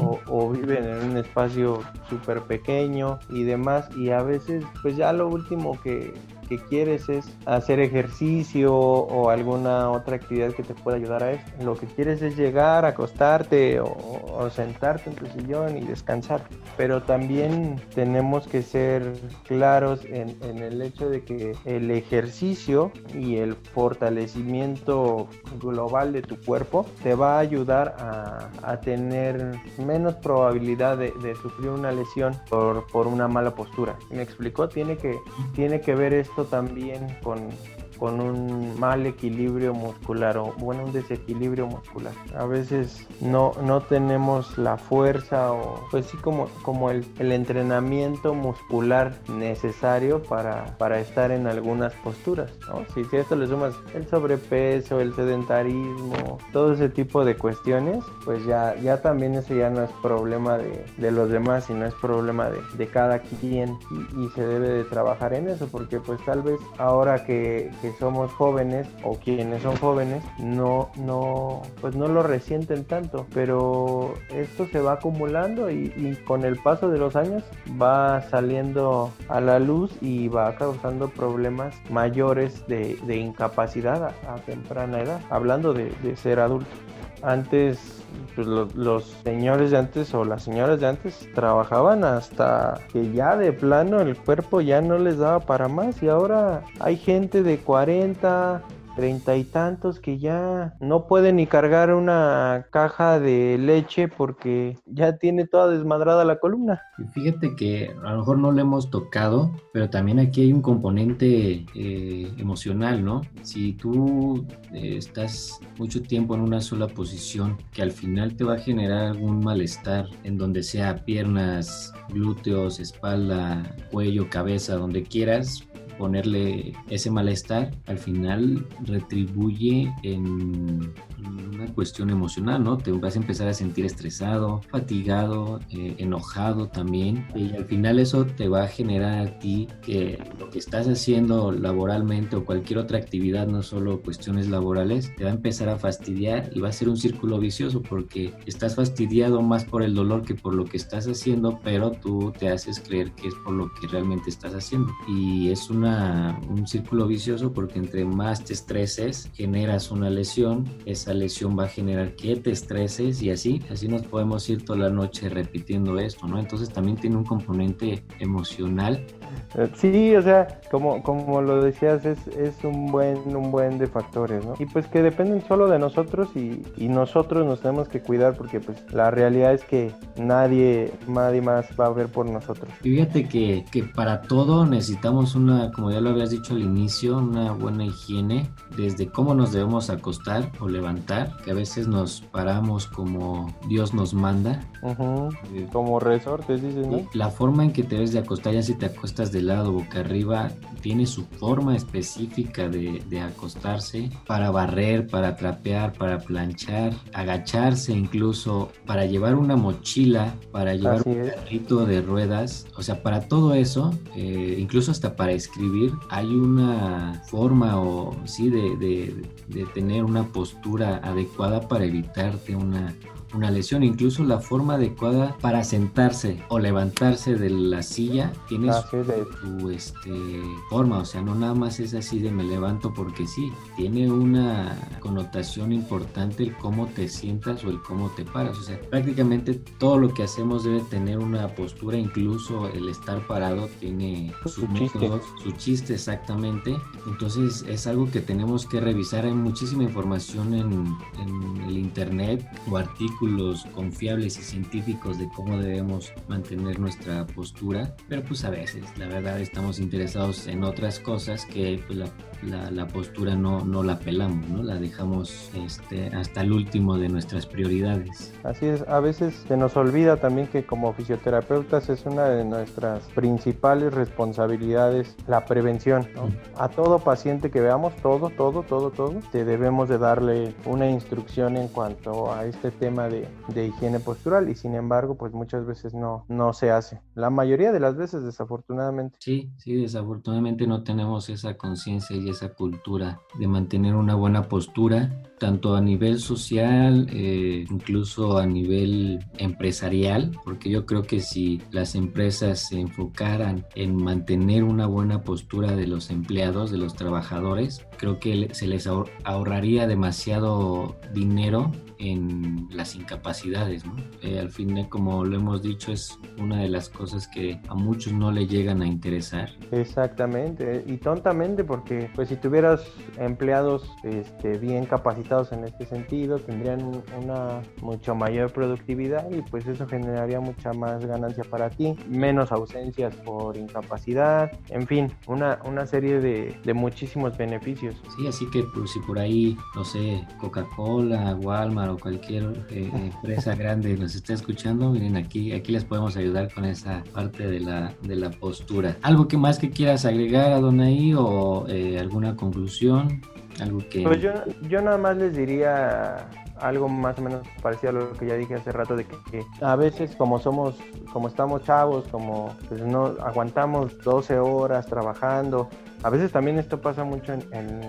o, 0.00 0.18
o, 0.26 0.50
viven 0.50 0.84
en 0.84 1.10
un 1.10 1.16
espacio 1.18 1.82
súper 2.08 2.40
pequeño 2.40 3.18
y 3.28 3.42
demás. 3.42 3.90
Y 3.94 4.08
a 4.08 4.22
veces, 4.22 4.64
pues 4.80 4.96
ya 4.96 5.12
lo 5.12 5.28
último 5.28 5.78
que, 5.82 6.14
que 6.50 6.58
quieres 6.58 7.08
es 7.08 7.24
hacer 7.46 7.78
ejercicio 7.78 8.74
o 8.74 9.30
alguna 9.30 9.88
otra 9.88 10.16
actividad 10.16 10.52
que 10.52 10.64
te 10.64 10.74
pueda 10.74 10.96
ayudar 10.96 11.22
a 11.22 11.30
eso. 11.30 11.44
Lo 11.62 11.76
que 11.76 11.86
quieres 11.86 12.20
es 12.22 12.36
llegar, 12.36 12.84
acostarte 12.84 13.78
o, 13.80 14.50
sentarte 14.50 15.10
en 15.10 15.16
tu 15.16 15.26
sillón 15.26 15.76
y 15.76 15.82
descansar. 15.82 16.42
Pero 16.76 17.02
también 17.02 17.80
tenemos 17.94 18.48
que 18.48 18.62
ser 18.62 19.12
claros 19.46 20.04
en, 20.04 20.36
el 20.42 20.82
hecho 20.82 21.08
de 21.08 21.22
que 21.22 21.52
el 21.64 21.92
ejercicio 21.92 22.90
y 23.14 23.36
el 23.36 23.54
fortalecimiento 23.54 25.28
global 25.60 26.12
de 26.12 26.22
tu 26.22 26.36
cuerpo 26.40 26.84
te 27.04 27.14
va 27.14 27.36
a 27.36 27.38
ayudar 27.38 27.94
a, 27.98 28.80
tener 28.80 29.56
menos 29.78 30.14
probabilidad 30.16 30.98
de, 30.98 31.12
sufrir 31.40 31.70
una 31.70 31.92
lesión 31.92 32.34
por, 32.48 32.86
por 32.88 33.06
una 33.06 33.28
mala 33.28 33.54
postura. 33.54 33.96
¿Me 34.10 34.22
explicó? 34.22 34.68
Tiene 34.68 34.96
que, 34.96 35.16
tiene 35.54 35.80
que 35.80 35.94
ver 35.94 36.12
esto 36.12 36.39
también 36.44 37.16
con, 37.22 37.48
con 38.00 38.20
un 38.20 38.80
mal 38.80 39.06
equilibrio 39.06 39.74
muscular 39.74 40.38
o 40.38 40.54
bueno, 40.58 40.86
un 40.86 40.92
desequilibrio 40.92 41.66
muscular. 41.66 42.14
A 42.34 42.46
veces 42.46 43.06
no, 43.20 43.52
no 43.62 43.82
tenemos 43.82 44.56
la 44.56 44.78
fuerza 44.78 45.52
o 45.52 45.86
pues 45.90 46.06
sí 46.06 46.16
como, 46.16 46.48
como 46.62 46.90
el, 46.90 47.04
el 47.18 47.30
entrenamiento 47.30 48.32
muscular 48.34 49.12
necesario 49.28 50.22
para, 50.22 50.78
para 50.78 50.98
estar 50.98 51.30
en 51.30 51.46
algunas 51.46 51.92
posturas. 51.96 52.50
¿no? 52.68 52.84
Si, 52.94 53.04
si 53.04 53.16
esto 53.18 53.36
le 53.36 53.46
sumas 53.46 53.74
el 53.94 54.08
sobrepeso, 54.08 55.00
el 55.00 55.14
sedentarismo, 55.14 56.38
todo 56.52 56.72
ese 56.72 56.88
tipo 56.88 57.24
de 57.24 57.36
cuestiones, 57.36 58.02
pues 58.24 58.44
ya, 58.46 58.74
ya 58.76 59.02
también 59.02 59.34
eso 59.34 59.54
ya 59.54 59.68
no 59.68 59.84
es 59.84 59.90
problema 60.02 60.56
de, 60.56 60.86
de 60.96 61.10
los 61.10 61.28
demás, 61.30 61.64
sino 61.66 61.84
es 61.84 61.94
problema 61.94 62.48
de, 62.48 62.60
de 62.78 62.86
cada 62.86 63.18
quien 63.18 63.78
y, 64.16 64.28
se 64.30 64.46
debe 64.46 64.68
de 64.68 64.84
trabajar 64.84 65.34
en 65.34 65.48
eso, 65.48 65.66
porque 65.66 65.98
pues 65.98 66.24
tal 66.24 66.42
vez 66.42 66.60
ahora 66.78 67.24
que 67.24 67.70
somos 67.98 68.32
jóvenes 68.32 68.88
o 69.04 69.16
quienes 69.18 69.62
son 69.62 69.76
jóvenes 69.76 70.22
no, 70.38 70.90
no, 70.96 71.62
pues 71.80 71.94
no 71.94 72.08
lo 72.08 72.22
resienten 72.22 72.84
tanto, 72.84 73.26
pero 73.32 74.14
esto 74.30 74.66
se 74.66 74.80
va 74.80 74.94
acumulando 74.94 75.70
y, 75.70 75.90
con 76.26 76.44
el 76.44 76.56
paso 76.56 76.88
de 76.88 76.98
los 76.98 77.16
años 77.16 77.42
va 77.80 78.22
saliendo 78.30 79.12
a 79.28 79.40
la 79.40 79.58
luz 79.58 79.90
y 80.00 80.28
va 80.28 80.54
causando 80.56 81.08
problemas 81.08 81.74
mayores 81.90 82.66
de, 82.66 82.96
de 83.04 83.16
incapacidad 83.16 84.04
a, 84.04 84.34
a, 84.34 84.36
temprana 84.36 85.00
edad, 85.00 85.20
hablando 85.30 85.72
de, 85.72 85.92
de 86.02 86.16
ser 86.16 86.40
adulto. 86.40 86.70
Antes 87.22 87.99
pues 88.34 88.46
los, 88.46 88.74
los, 88.74 89.04
señores 89.24 89.70
de 89.70 89.78
antes 89.78 90.14
o 90.14 90.24
las 90.24 90.44
señoras 90.44 90.80
de 90.80 90.86
antes 90.86 91.28
trabajaban 91.34 92.04
hasta 92.04 92.80
que 92.92 93.12
ya 93.12 93.36
de 93.36 93.52
plano 93.52 94.00
el 94.00 94.16
cuerpo 94.16 94.60
ya 94.60 94.80
no 94.80 94.98
les 94.98 95.18
daba 95.18 95.40
para 95.40 95.68
más 95.68 96.02
y 96.02 96.08
ahora 96.08 96.62
hay 96.78 96.96
gente 96.96 97.42
de 97.42 97.58
40, 97.58 98.62
treinta 98.96 99.36
y 99.36 99.44
tantos 99.44 100.00
que 100.00 100.18
ya 100.18 100.74
no 100.80 101.06
puede 101.06 101.32
ni 101.32 101.46
cargar 101.46 101.94
una 101.94 102.66
caja 102.70 103.18
de 103.18 103.58
leche 103.58 104.08
porque 104.08 104.78
ya 104.86 105.16
tiene 105.16 105.46
toda 105.46 105.68
desmadrada 105.68 106.24
la 106.24 106.38
columna. 106.38 106.82
Fíjate 107.12 107.54
que 107.56 107.94
a 108.04 108.12
lo 108.12 108.18
mejor 108.18 108.38
no 108.38 108.52
lo 108.52 108.60
hemos 108.60 108.90
tocado, 108.90 109.50
pero 109.72 109.90
también 109.90 110.18
aquí 110.18 110.42
hay 110.42 110.52
un 110.52 110.62
componente 110.62 111.64
eh, 111.74 112.32
emocional, 112.38 113.04
¿no? 113.04 113.22
Si 113.42 113.72
tú 113.74 114.46
eh, 114.72 114.96
estás 114.96 115.60
mucho 115.78 116.02
tiempo 116.02 116.34
en 116.34 116.42
una 116.42 116.60
sola 116.60 116.86
posición, 116.86 117.56
que 117.72 117.82
al 117.82 117.90
final 117.90 118.36
te 118.36 118.44
va 118.44 118.54
a 118.54 118.58
generar 118.58 119.08
algún 119.08 119.40
malestar 119.40 120.06
en 120.24 120.36
donde 120.36 120.62
sea 120.62 121.04
piernas, 121.04 121.92
glúteos, 122.10 122.80
espalda, 122.80 123.62
cuello, 123.90 124.28
cabeza, 124.28 124.76
donde 124.76 125.02
quieras, 125.02 125.66
ponerle 125.98 126.72
ese 126.88 127.10
malestar, 127.10 127.72
al 127.86 127.98
final 127.98 128.66
retribuye 128.84 129.92
en 130.02 130.92
una 131.52 131.66
cuestión 131.74 132.10
emocional, 132.10 132.62
¿no? 132.62 132.78
Te 132.78 132.92
vas 132.92 133.16
a 133.16 133.18
empezar 133.18 133.48
a 133.48 133.54
sentir 133.54 133.84
estresado, 133.84 134.60
fatigado, 134.70 135.60
eh, 135.70 135.96
enojado 135.98 136.68
también. 136.68 137.26
Y 137.34 137.54
al 137.54 137.64
final 137.66 137.98
eso 137.98 138.26
te 138.26 138.48
va 138.48 138.64
a 138.64 138.68
generar 138.68 139.26
a 139.26 139.38
ti 139.38 139.68
que 139.82 140.18
lo 140.38 140.50
que 140.50 140.58
estás 140.58 140.88
haciendo 140.88 141.52
laboralmente 141.52 142.36
o 142.36 142.44
cualquier 142.44 142.78
otra 142.78 142.98
actividad, 142.98 143.46
no 143.46 143.62
solo 143.62 144.00
cuestiones 144.02 144.48
laborales, 144.48 145.14
te 145.16 145.24
va 145.24 145.30
a 145.30 145.34
empezar 145.34 145.68
a 145.68 145.76
fastidiar 145.76 146.50
y 146.54 146.60
va 146.60 146.68
a 146.68 146.72
ser 146.72 146.88
un 146.88 146.96
círculo 146.96 147.38
vicioso 147.38 147.82
porque 147.82 148.32
estás 148.46 148.76
fastidiado 148.76 149.42
más 149.42 149.64
por 149.64 149.82
el 149.82 149.94
dolor 149.94 150.22
que 150.22 150.34
por 150.34 150.54
lo 150.54 150.64
que 150.64 150.76
estás 150.76 151.06
haciendo, 151.06 151.60
pero 151.62 151.92
tú 151.92 152.32
te 152.38 152.48
haces 152.48 152.80
creer 152.80 153.12
que 153.12 153.28
es 153.28 153.34
por 153.44 153.54
lo 153.54 153.72
que 153.74 153.86
realmente 153.86 154.30
estás 154.30 154.54
haciendo. 154.54 154.92
Y 155.08 155.50
es 155.50 155.70
una, 155.70 156.40
un 156.48 156.66
círculo 156.66 157.06
vicioso 157.06 157.52
porque 157.52 157.78
entre 157.78 158.04
más 158.04 158.44
te 158.44 158.52
estreses, 158.70 159.28
generas 159.34 159.90
una 159.90 160.08
lesión, 160.10 160.64
esa 160.86 161.12
lesión 161.12 161.58
va 161.58 161.64
a 161.64 161.68
generar 161.68 162.14
que 162.14 162.36
te 162.36 162.52
estreses 162.52 163.20
y 163.20 163.30
así, 163.30 163.60
así 163.68 163.88
nos 163.88 164.02
podemos 164.02 164.48
ir 164.48 164.64
toda 164.64 164.78
la 164.78 164.90
noche 164.90 165.28
repitiendo 165.28 165.98
esto, 165.98 166.28
¿no? 166.28 166.38
Entonces 166.38 166.68
también 166.68 166.96
tiene 166.96 167.16
un 167.16 167.24
componente 167.24 168.04
emocional. 168.20 169.04
Sí, 169.74 170.14
o 170.14 170.22
sea, 170.22 170.60
como, 170.70 171.02
como 171.02 171.40
lo 171.42 171.62
decías, 171.62 172.04
es, 172.04 172.26
es 172.28 172.62
un 172.64 172.90
buen 172.90 173.18
un 173.36 173.50
buen 173.50 173.78
de 173.78 173.86
factores, 173.86 174.44
¿no? 174.44 174.54
Y 174.58 174.66
pues 174.66 174.86
que 174.86 175.02
dependen 175.02 175.42
solo 175.46 175.68
de 175.68 175.78
nosotros 175.78 176.28
y, 176.34 176.62
y 176.76 176.88
nosotros 176.88 177.46
nos 177.46 177.60
tenemos 177.60 177.88
que 177.88 178.00
cuidar 178.00 178.36
porque 178.36 178.60
pues 178.60 178.78
la 178.92 179.10
realidad 179.10 179.52
es 179.52 179.64
que 179.64 179.92
nadie, 180.16 180.92
nadie 181.06 181.40
más 181.42 181.66
va 181.78 181.86
a 181.86 181.90
ver 181.90 182.08
por 182.08 182.26
nosotros. 182.26 182.70
Y 182.82 182.90
fíjate 182.90 183.28
que, 183.28 183.64
que 183.70 183.82
para 183.82 184.22
todo 184.22 184.66
necesitamos 184.66 185.34
una, 185.34 185.70
como 185.72 185.90
ya 185.90 186.00
lo 186.00 186.10
habías 186.10 186.30
dicho 186.30 186.54
al 186.54 186.62
inicio, 186.62 187.18
una 187.18 187.52
buena 187.52 187.84
higiene, 187.84 188.50
desde 188.76 189.08
cómo 189.08 189.34
nos 189.34 189.52
debemos 189.52 189.90
acostar 189.90 190.50
o 190.60 190.68
levantar, 190.68 191.36
que 191.44 191.50
a 191.50 191.54
veces 191.54 191.88
nos 191.88 192.20
paramos 192.32 192.86
como 192.86 193.54
Dios 193.68 193.94
nos 193.94 194.14
manda. 194.14 194.60
Uh 194.82 194.88
-huh. 194.88 195.38
eh, 195.54 195.66
como 195.72 196.00
resortes, 196.00 196.62
dices, 196.62 196.86
¿no? 196.86 197.02
La 197.14 197.28
forma 197.28 197.64
en 197.64 197.72
que 197.72 197.82
te 197.82 197.96
debes 197.96 198.12
de 198.12 198.20
acostar, 198.20 198.54
ya 198.54 198.62
si 198.62 198.74
te 198.74 198.86
acuestas 198.86 199.19
de 199.28 199.42
lado, 199.42 199.72
boca 199.72 200.00
arriba, 200.00 200.50
tiene 200.80 201.06
su 201.06 201.24
forma 201.24 201.76
específica 201.76 202.68
de, 202.68 203.02
de 203.08 203.20
acostarse 203.20 204.10
para 204.26 204.50
barrer, 204.50 205.06
para 205.06 205.36
trapear, 205.36 205.92
para 205.92 206.18
planchar, 206.18 206.94
agacharse 207.12 207.92
incluso, 207.92 208.70
para 208.86 209.04
llevar 209.04 209.36
una 209.36 209.56
mochila, 209.56 210.34
para 210.50 210.74
llevar 210.74 211.00
Así 211.00 211.10
un 211.10 211.28
carrito 211.28 211.84
de 211.84 212.00
ruedas. 212.00 212.66
O 212.76 212.82
sea, 212.82 213.02
para 213.02 213.28
todo 213.28 213.54
eso, 213.54 213.92
eh, 214.16 214.56
incluso 214.58 214.90
hasta 214.90 215.16
para 215.16 215.32
escribir, 215.32 215.92
hay 216.08 216.26
una 216.26 217.22
forma 217.26 217.78
o 217.80 218.16
sí 218.24 218.48
de, 218.48 218.76
de, 218.76 219.14
de 219.48 219.66
tener 219.74 220.04
una 220.04 220.24
postura 220.24 221.00
adecuada 221.04 221.68
para 221.68 221.84
evitarte 221.84 222.56
una, 222.56 222.94
una 223.34 223.50
lesión, 223.50 223.82
incluso 223.82 224.24
la 224.24 224.40
forma 224.40 224.74
adecuada 224.74 225.36
para 225.40 225.62
sentarse 225.64 226.42
o 226.48 226.58
levantarse 226.58 227.34
de 227.36 227.50
la 227.50 227.82
silla 227.82 228.32
tiene 228.48 228.70
Ah, 228.70 228.82
su, 228.90 229.04
su, 229.60 229.70
este, 229.70 230.10
forma, 230.68 230.98
o 230.98 231.04
sea, 231.04 231.22
no 231.22 231.34
nada 231.34 231.54
más 231.54 231.80
es 231.80 231.94
así 231.94 232.18
de 232.18 232.30
me 232.30 232.44
levanto 232.44 232.92
porque 232.92 233.26
sí, 233.26 233.52
tiene 233.76 234.10
una 234.10 234.76
connotación 235.00 235.72
importante 235.72 236.42
el 236.42 236.56
cómo 236.56 236.86
te 236.88 237.08
sientas 237.08 237.64
o 237.64 237.70
el 237.70 237.80
cómo 237.82 238.10
te 238.10 238.24
paras, 238.24 238.58
o 238.58 238.62
sea, 238.62 238.80
prácticamente 238.90 239.54
todo 239.78 239.98
lo 239.98 240.12
que 240.14 240.22
hacemos 240.22 240.64
debe 240.64 240.80
tener 240.82 241.18
una 241.18 241.48
postura, 241.54 241.96
incluso 241.96 242.68
el 242.68 242.88
estar 242.88 243.26
parado 243.26 243.68
tiene 243.80 244.32
su 244.42 244.66
sus 244.66 244.72
chiste. 244.72 244.98
métodos, 244.98 245.22
su 245.42 245.52
chiste 245.52 245.94
exactamente, 245.94 246.76
entonces 247.06 247.64
es 247.68 247.86
algo 247.86 248.10
que 248.10 248.20
tenemos 248.20 248.66
que 248.66 248.80
revisar, 248.80 249.24
hay 249.24 249.34
muchísima 249.34 249.82
información 249.82 250.54
en, 250.54 250.98
en 251.18 251.62
el 251.68 251.78
internet 251.78 252.46
o 252.70 252.76
artículos 252.76 253.19
confiables 253.74 254.38
y 254.38 254.42
científicos 254.42 255.18
de 255.18 255.28
cómo 255.28 255.58
debemos 255.58 256.12
mantener 256.28 256.78
nuestra 256.78 257.26
postura, 257.26 257.94
pero 258.08 258.22
pues 258.22 258.44
a 258.44 258.50
veces 258.50 258.84
la 258.98 259.06
verdad 259.06 259.40
estamos 259.40 259.78
interesados 259.78 260.46
en 260.46 260.64
otras 260.64 260.98
cosas 260.98 261.44
que 261.44 261.82
pues, 261.86 261.98
la, 261.98 262.06
la, 262.42 262.70
la, 262.70 262.86
postura 262.86 263.34
no, 263.34 263.64
no 263.64 263.82
la 263.82 263.98
pelamos, 263.98 264.48
¿no? 264.48 264.62
la 264.62 264.76
dejamos 264.76 265.50
este, 265.54 266.06
hasta 266.08 266.40
el 266.40 266.52
último 266.52 266.96
de 266.96 267.08
nuestras 267.08 267.46
prioridades. 267.46 268.32
Así 268.42 268.66
es, 268.66 268.82
a 268.88 269.00
veces 269.00 269.34
se 269.46 269.56
nos 269.56 269.76
olvida 269.76 270.16
también 270.16 270.46
que 270.48 270.64
como 270.64 270.92
fisioterapeutas 270.94 271.90
es 271.90 272.06
una 272.06 272.24
de 272.24 272.44
nuestras 272.44 273.02
principales 273.08 273.92
responsabilidades 273.92 275.14
la 275.26 275.44
prevención. 275.44 276.08
¿no? 276.14 276.30
A 276.56 276.68
todo 276.68 277.00
paciente 277.00 277.50
que 277.50 277.60
veamos, 277.60 277.94
todo, 277.96 278.30
todo, 278.30 278.62
todo, 278.62 278.90
todo, 278.90 279.20
te 279.30 279.44
debemos 279.44 279.88
de 279.88 279.98
darle 279.98 280.54
una 280.64 280.88
instrucción 280.88 281.56
en 281.56 281.68
cuanto 281.68 282.32
a 282.32 282.46
este 282.46 282.70
tema 282.70 283.09
de, 283.10 283.66
higiene 283.66 284.00
postural 284.00 284.48
y 284.48 284.54
sin 284.54 284.74
embargo 284.74 285.16
pues 285.16 285.32
muchas 285.32 285.66
veces 285.66 285.94
no, 285.94 286.24
no 286.28 286.52
se 286.52 286.70
hace. 286.70 287.00
La 287.14 287.30
mayoría 287.30 287.72
de 287.72 287.80
las 287.80 287.96
veces 287.96 288.24
desafortunadamente. 288.24 289.16
Sí, 289.20 289.50
sí, 289.58 289.74
desafortunadamente 289.74 290.66
no 290.66 290.82
tenemos 290.82 291.28
esa 291.28 291.56
conciencia 291.56 292.16
y 292.16 292.28
esa 292.28 292.54
cultura 292.54 293.20
de 293.38 293.46
mantener 293.46 293.94
una 293.94 294.14
buena 294.14 294.48
postura, 294.48 295.10
tanto 295.38 295.74
a 295.74 295.80
nivel 295.80 296.18
social, 296.18 297.06
eh, 297.10 297.64
incluso 297.70 298.38
a 298.38 298.46
nivel 298.46 299.20
empresarial, 299.38 300.32
porque 300.44 300.70
yo 300.70 300.86
creo 300.86 301.02
que 301.02 301.20
si 301.20 301.62
las 301.70 301.94
empresas 301.94 302.68
se 302.68 302.80
enfocaran 302.80 303.66
en 303.74 303.96
mantener 303.96 304.64
una 304.64 304.86
buena 304.86 305.22
postura 305.22 305.76
de 305.76 305.86
los 305.86 306.10
empleados, 306.10 306.70
de 306.70 306.78
los 306.78 306.94
trabajadores, 306.94 307.86
creo 307.98 308.18
que 308.18 308.48
se 308.52 308.66
les 308.66 308.86
ahorraría 308.86 309.86
demasiado 309.86 310.96
dinero 311.12 311.70
en 312.00 312.68
las 312.70 312.94
incapacidades. 312.94 313.84
¿no? 313.84 313.94
Eh, 314.22 314.38
al 314.38 314.50
fin, 314.50 314.84
como 314.88 315.24
lo 315.24 315.36
hemos 315.36 315.62
dicho, 315.62 315.92
es 315.92 316.18
una 316.38 316.60
de 316.62 316.68
las 316.68 316.88
cosas 316.88 317.28
que 317.28 317.60
a 317.68 317.74
muchos 317.74 318.12
no 318.12 318.30
le 318.32 318.46
llegan 318.46 318.82
a 318.82 318.86
interesar. 318.86 319.50
Exactamente, 319.70 320.84
y 320.86 320.96
tontamente 320.96 321.64
porque 321.64 322.10
pues 322.14 322.28
si 322.28 322.36
tuvieras 322.36 322.82
empleados 323.18 323.90
este, 324.04 324.58
bien 324.58 324.86
capacitados, 324.86 325.00
capacitados 325.00 325.52
en 325.52 325.64
este 325.64 325.86
sentido 325.86 326.38
tendrían 326.38 327.02
una 327.20 327.62
mucho 327.82 328.14
mayor 328.14 328.52
productividad 328.52 329.28
y 329.30 329.42
pues 329.42 329.66
eso 329.66 329.86
generaría 329.86 330.40
mucha 330.40 330.72
más 330.72 331.04
ganancia 331.04 331.42
para 331.44 331.70
ti, 331.70 331.96
menos 332.08 332.52
ausencias 332.52 333.14
por 333.16 333.56
incapacidad, 333.56 334.52
en 334.68 334.86
fin, 334.86 335.12
una, 335.26 335.58
una 335.64 335.86
serie 335.86 336.20
de, 336.20 336.56
de 336.64 336.74
muchísimos 336.74 337.36
beneficios. 337.36 337.96
Sí, 338.16 338.26
así 338.26 338.48
que 338.50 338.62
pues, 338.74 338.92
si 338.92 339.00
por 339.00 339.18
ahí, 339.18 339.56
no 339.74 339.84
sé, 339.84 340.24
Coca-Cola, 340.38 341.34
Walmart 341.42 341.89
cualquier 341.98 342.44
eh, 342.70 342.90
empresa 342.94 343.54
grande 343.54 343.96
nos 343.96 344.14
está 344.14 344.34
escuchando, 344.34 344.90
miren 344.90 345.16
aquí, 345.16 345.52
aquí 345.52 345.72
les 345.72 345.84
podemos 345.84 346.16
ayudar 346.16 346.52
con 346.52 346.64
esa 346.64 347.02
parte 347.12 347.46
de 347.46 347.60
la, 347.60 347.92
de 348.02 348.16
la 348.16 348.30
postura. 348.30 348.96
¿Algo 349.02 349.28
que 349.28 349.36
más 349.36 349.58
que 349.58 349.70
quieras 349.70 350.04
agregar 350.04 350.52
a 350.52 350.60
Donaí 350.60 351.14
o 351.14 351.66
eh, 351.68 351.98
alguna 351.98 352.36
conclusión? 352.36 353.20
Algo 353.60 353.80
que... 353.90 354.02
Pues 354.02 354.20
yo, 354.20 354.32
yo 354.68 354.80
nada 354.80 354.98
más 354.98 355.16
les 355.16 355.36
diría 355.36 356.28
algo 356.60 356.88
más 356.88 357.18
o 357.18 357.22
menos 357.22 357.46
parecido 357.62 357.90
a 357.90 357.92
lo 357.92 358.12
que 358.12 358.26
ya 358.26 358.34
dije 358.34 358.54
hace 358.54 358.72
rato 358.72 358.96
de 358.96 359.04
que, 359.04 359.44
a 359.60 359.76
veces 359.76 360.14
como 360.16 360.38
somos, 360.38 360.76
como 361.12 361.28
estamos 361.28 361.64
chavos, 361.64 362.06
como 362.08 362.54
pues 362.68 362.82
no 362.82 363.16
aguantamos 363.20 363.98
12 363.98 364.38
horas 364.38 364.86
trabajando, 364.86 365.68
a 366.02 366.10
veces 366.10 366.32
también 366.32 366.58
esto 366.58 366.80
pasa 366.80 367.04
mucho 367.04 367.32
en, 367.32 367.42
en, 367.52 367.80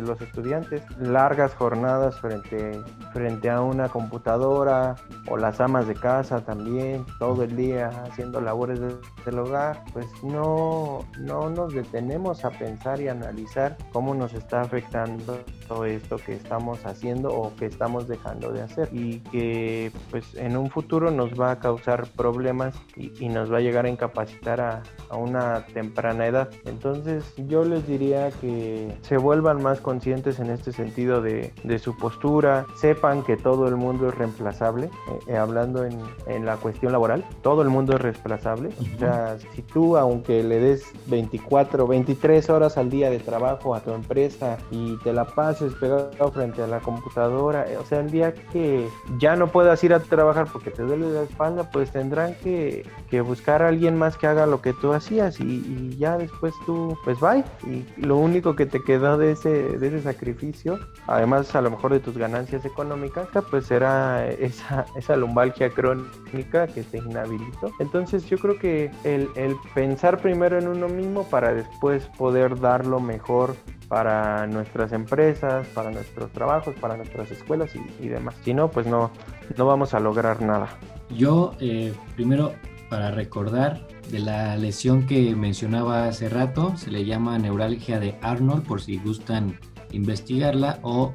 los 0.00 0.20
estudiantes, 0.20 0.82
largas 0.98 1.54
jornadas 1.54 2.20
frente, 2.20 2.80
frente 3.12 3.50
a 3.50 3.60
una 3.60 3.88
computadora 3.88 4.96
o 5.28 5.36
las 5.36 5.60
amas 5.60 5.86
de 5.86 5.94
casa 5.94 6.44
también, 6.44 7.04
todo 7.18 7.42
el 7.42 7.56
día 7.56 7.88
haciendo 8.04 8.40
labores 8.40 8.80
del 8.80 9.38
hogar, 9.38 9.82
pues 9.92 10.06
no, 10.22 11.00
no 11.18 11.50
nos 11.50 11.74
detenemos 11.74 12.44
a 12.44 12.50
pensar 12.50 13.00
y 13.00 13.08
analizar 13.08 13.76
cómo 13.92 14.14
nos 14.14 14.34
está 14.34 14.60
afectando 14.60 15.38
todo 15.68 15.84
esto 15.84 16.16
que 16.16 16.34
estamos 16.34 16.84
haciendo 16.84 17.28
o 17.28 17.54
que 17.56 17.66
estamos 17.66 18.08
dejando 18.08 18.52
de 18.52 18.62
hacer 18.62 18.88
y 18.92 19.20
que 19.20 19.92
pues 20.10 20.34
en 20.34 20.56
un 20.56 20.70
futuro 20.70 21.10
nos 21.10 21.38
va 21.38 21.52
a 21.52 21.58
causar 21.58 22.06
problemas 22.16 22.74
y, 22.96 23.12
y 23.24 23.28
nos 23.28 23.52
va 23.52 23.58
a 23.58 23.60
llegar 23.60 23.86
a 23.86 23.88
incapacitar 23.88 24.60
a, 24.60 24.82
a 25.08 25.16
una 25.16 25.64
temprana 25.66 26.26
edad. 26.26 26.50
Entonces 26.64 27.32
yo 27.36 27.64
les 27.64 27.86
diría 27.86 28.30
que 28.40 28.96
se 29.02 29.16
vuelvan 29.16 29.62
más 29.62 29.80
conscientes 29.84 30.40
en 30.40 30.50
este 30.50 30.72
sentido 30.72 31.22
de, 31.22 31.52
su 31.78 31.96
postura, 31.96 32.66
sepan 32.76 33.22
que 33.22 33.36
todo 33.36 33.68
el 33.68 33.76
mundo 33.76 34.08
es 34.08 34.14
reemplazable, 34.16 34.86
eh, 34.86 35.18
eh, 35.28 35.36
hablando 35.36 35.84
en, 35.84 36.44
la 36.44 36.56
cuestión 36.56 36.90
laboral, 36.90 37.24
todo 37.42 37.62
el 37.62 37.68
mundo 37.68 37.94
es 37.94 38.00
reemplazable. 38.00 38.70
O 38.80 38.98
sea, 38.98 39.36
si 39.54 39.62
tú, 39.62 39.96
aunque 39.96 40.42
le 40.42 40.58
des 40.58 40.84
24, 41.06 41.86
23 41.86 42.50
horas 42.50 42.76
al 42.76 42.90
día 42.90 43.10
de 43.10 43.20
trabajo 43.20 43.74
a 43.74 43.80
tu 43.80 43.92
empresa 43.92 44.58
y 44.70 44.96
te 44.98 45.12
la 45.12 45.24
pases 45.24 45.74
pegado 45.74 46.10
frente 46.32 46.62
a 46.62 46.66
la 46.66 46.80
computadora, 46.80 47.70
eh, 47.70 47.76
o 47.76 47.84
sea, 47.84 48.00
el 48.00 48.10
día 48.10 48.34
que 48.34 48.88
ya 49.18 49.36
no 49.36 49.48
puedas 49.48 49.84
ir 49.84 49.94
a 49.94 50.00
trabajar 50.00 50.48
porque 50.52 50.70
te 50.70 50.82
duele 50.82 51.10
la 51.10 51.22
espalda, 51.22 51.70
pues 51.70 51.90
tendrán 51.90 52.34
que, 52.42 52.86
que 53.10 53.20
buscar 53.20 53.62
a 53.62 53.68
alguien 53.68 53.96
más 53.96 54.16
que 54.16 54.26
haga 54.26 54.46
lo 54.46 54.62
que 54.62 54.72
tú 54.72 54.92
hacías 54.92 55.38
y, 55.40 55.44
y 55.44 55.96
ya 55.96 56.16
después 56.16 56.54
tú, 56.66 56.96
pues 57.04 57.20
bye 57.20 57.44
y 57.66 57.84
lo 58.00 58.16
único 58.16 58.56
que 58.56 58.66
te 58.66 58.82
quedó 58.82 59.16
de 59.18 59.32
ese, 59.32 59.73
de 59.78 59.88
ese 59.88 60.02
sacrificio, 60.02 60.78
además 61.06 61.54
a 61.54 61.60
lo 61.60 61.70
mejor 61.70 61.92
de 61.92 62.00
tus 62.00 62.16
ganancias 62.16 62.64
económicas, 62.64 63.28
pues 63.50 63.70
era 63.70 64.28
esa, 64.28 64.86
esa 64.96 65.16
lumbalgia 65.16 65.70
crónica 65.70 66.66
que 66.66 66.82
te 66.82 66.98
inhabilitó. 66.98 67.72
Entonces 67.80 68.26
yo 68.26 68.38
creo 68.38 68.58
que 68.58 68.90
el, 69.04 69.28
pensar 69.74 70.20
primero 70.20 70.58
en 70.58 70.68
uno 70.68 70.88
mismo 70.88 71.24
para 71.24 71.54
después 71.54 72.04
poder 72.18 72.58
dar 72.60 72.86
lo 72.86 73.00
mejor 73.00 73.56
para 73.88 74.46
nuestras 74.46 74.92
empresas, 74.92 75.66
para 75.68 75.90
nuestros 75.90 76.30
trabajos, 76.32 76.74
para 76.80 76.96
nuestras 76.96 77.30
escuelas 77.30 77.74
y, 77.76 78.04
y 78.04 78.08
demás. 78.08 78.34
Si 78.42 78.54
no, 78.54 78.70
pues 78.70 78.86
no, 78.86 79.10
no 79.56 79.66
vamos 79.66 79.94
a 79.94 80.00
lograr 80.00 80.40
nada. 80.42 80.68
Yo, 81.10 81.54
eh, 81.60 81.92
primero, 82.16 82.52
para 82.94 83.10
recordar 83.10 83.88
de 84.08 84.20
la 84.20 84.56
lesión 84.56 85.04
que 85.08 85.34
mencionaba 85.34 86.06
hace 86.06 86.28
rato, 86.28 86.76
se 86.76 86.92
le 86.92 87.04
llama 87.04 87.36
neuralgia 87.40 87.98
de 87.98 88.14
Arnold, 88.22 88.62
por 88.62 88.80
si 88.80 88.98
gustan 88.98 89.58
investigarla, 89.90 90.78
o 90.82 91.12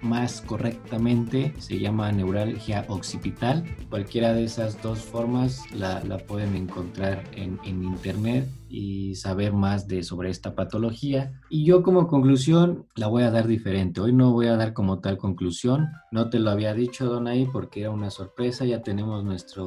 más 0.00 0.42
correctamente 0.42 1.52
se 1.58 1.80
llama 1.80 2.12
neuralgia 2.12 2.84
occipital. 2.86 3.64
Cualquiera 3.88 4.32
de 4.32 4.44
esas 4.44 4.80
dos 4.80 5.00
formas 5.00 5.64
la, 5.74 6.00
pueden 6.28 6.54
encontrar 6.54 7.24
en, 7.34 7.58
en 7.64 7.82
internet 7.82 8.46
y 8.70 9.16
saber 9.16 9.52
más 9.52 9.88
de 9.88 10.02
sobre 10.02 10.30
esta 10.30 10.54
patología. 10.54 11.32
Y 11.50 11.64
yo 11.64 11.82
como 11.82 12.06
conclusión 12.06 12.86
la 12.94 13.08
voy 13.08 13.24
a 13.24 13.30
dar 13.30 13.46
diferente. 13.46 14.00
Hoy 14.00 14.12
no 14.12 14.32
voy 14.32 14.46
a 14.46 14.56
dar 14.56 14.72
como 14.72 15.00
tal 15.00 15.18
conclusión. 15.18 15.88
No 16.12 16.30
te 16.30 16.38
lo 16.38 16.50
había 16.50 16.72
dicho, 16.72 17.06
Donay, 17.06 17.46
porque 17.46 17.80
era 17.80 17.90
una 17.90 18.10
sorpresa. 18.10 18.64
Ya 18.64 18.82
tenemos 18.82 19.24
nuestra 19.24 19.62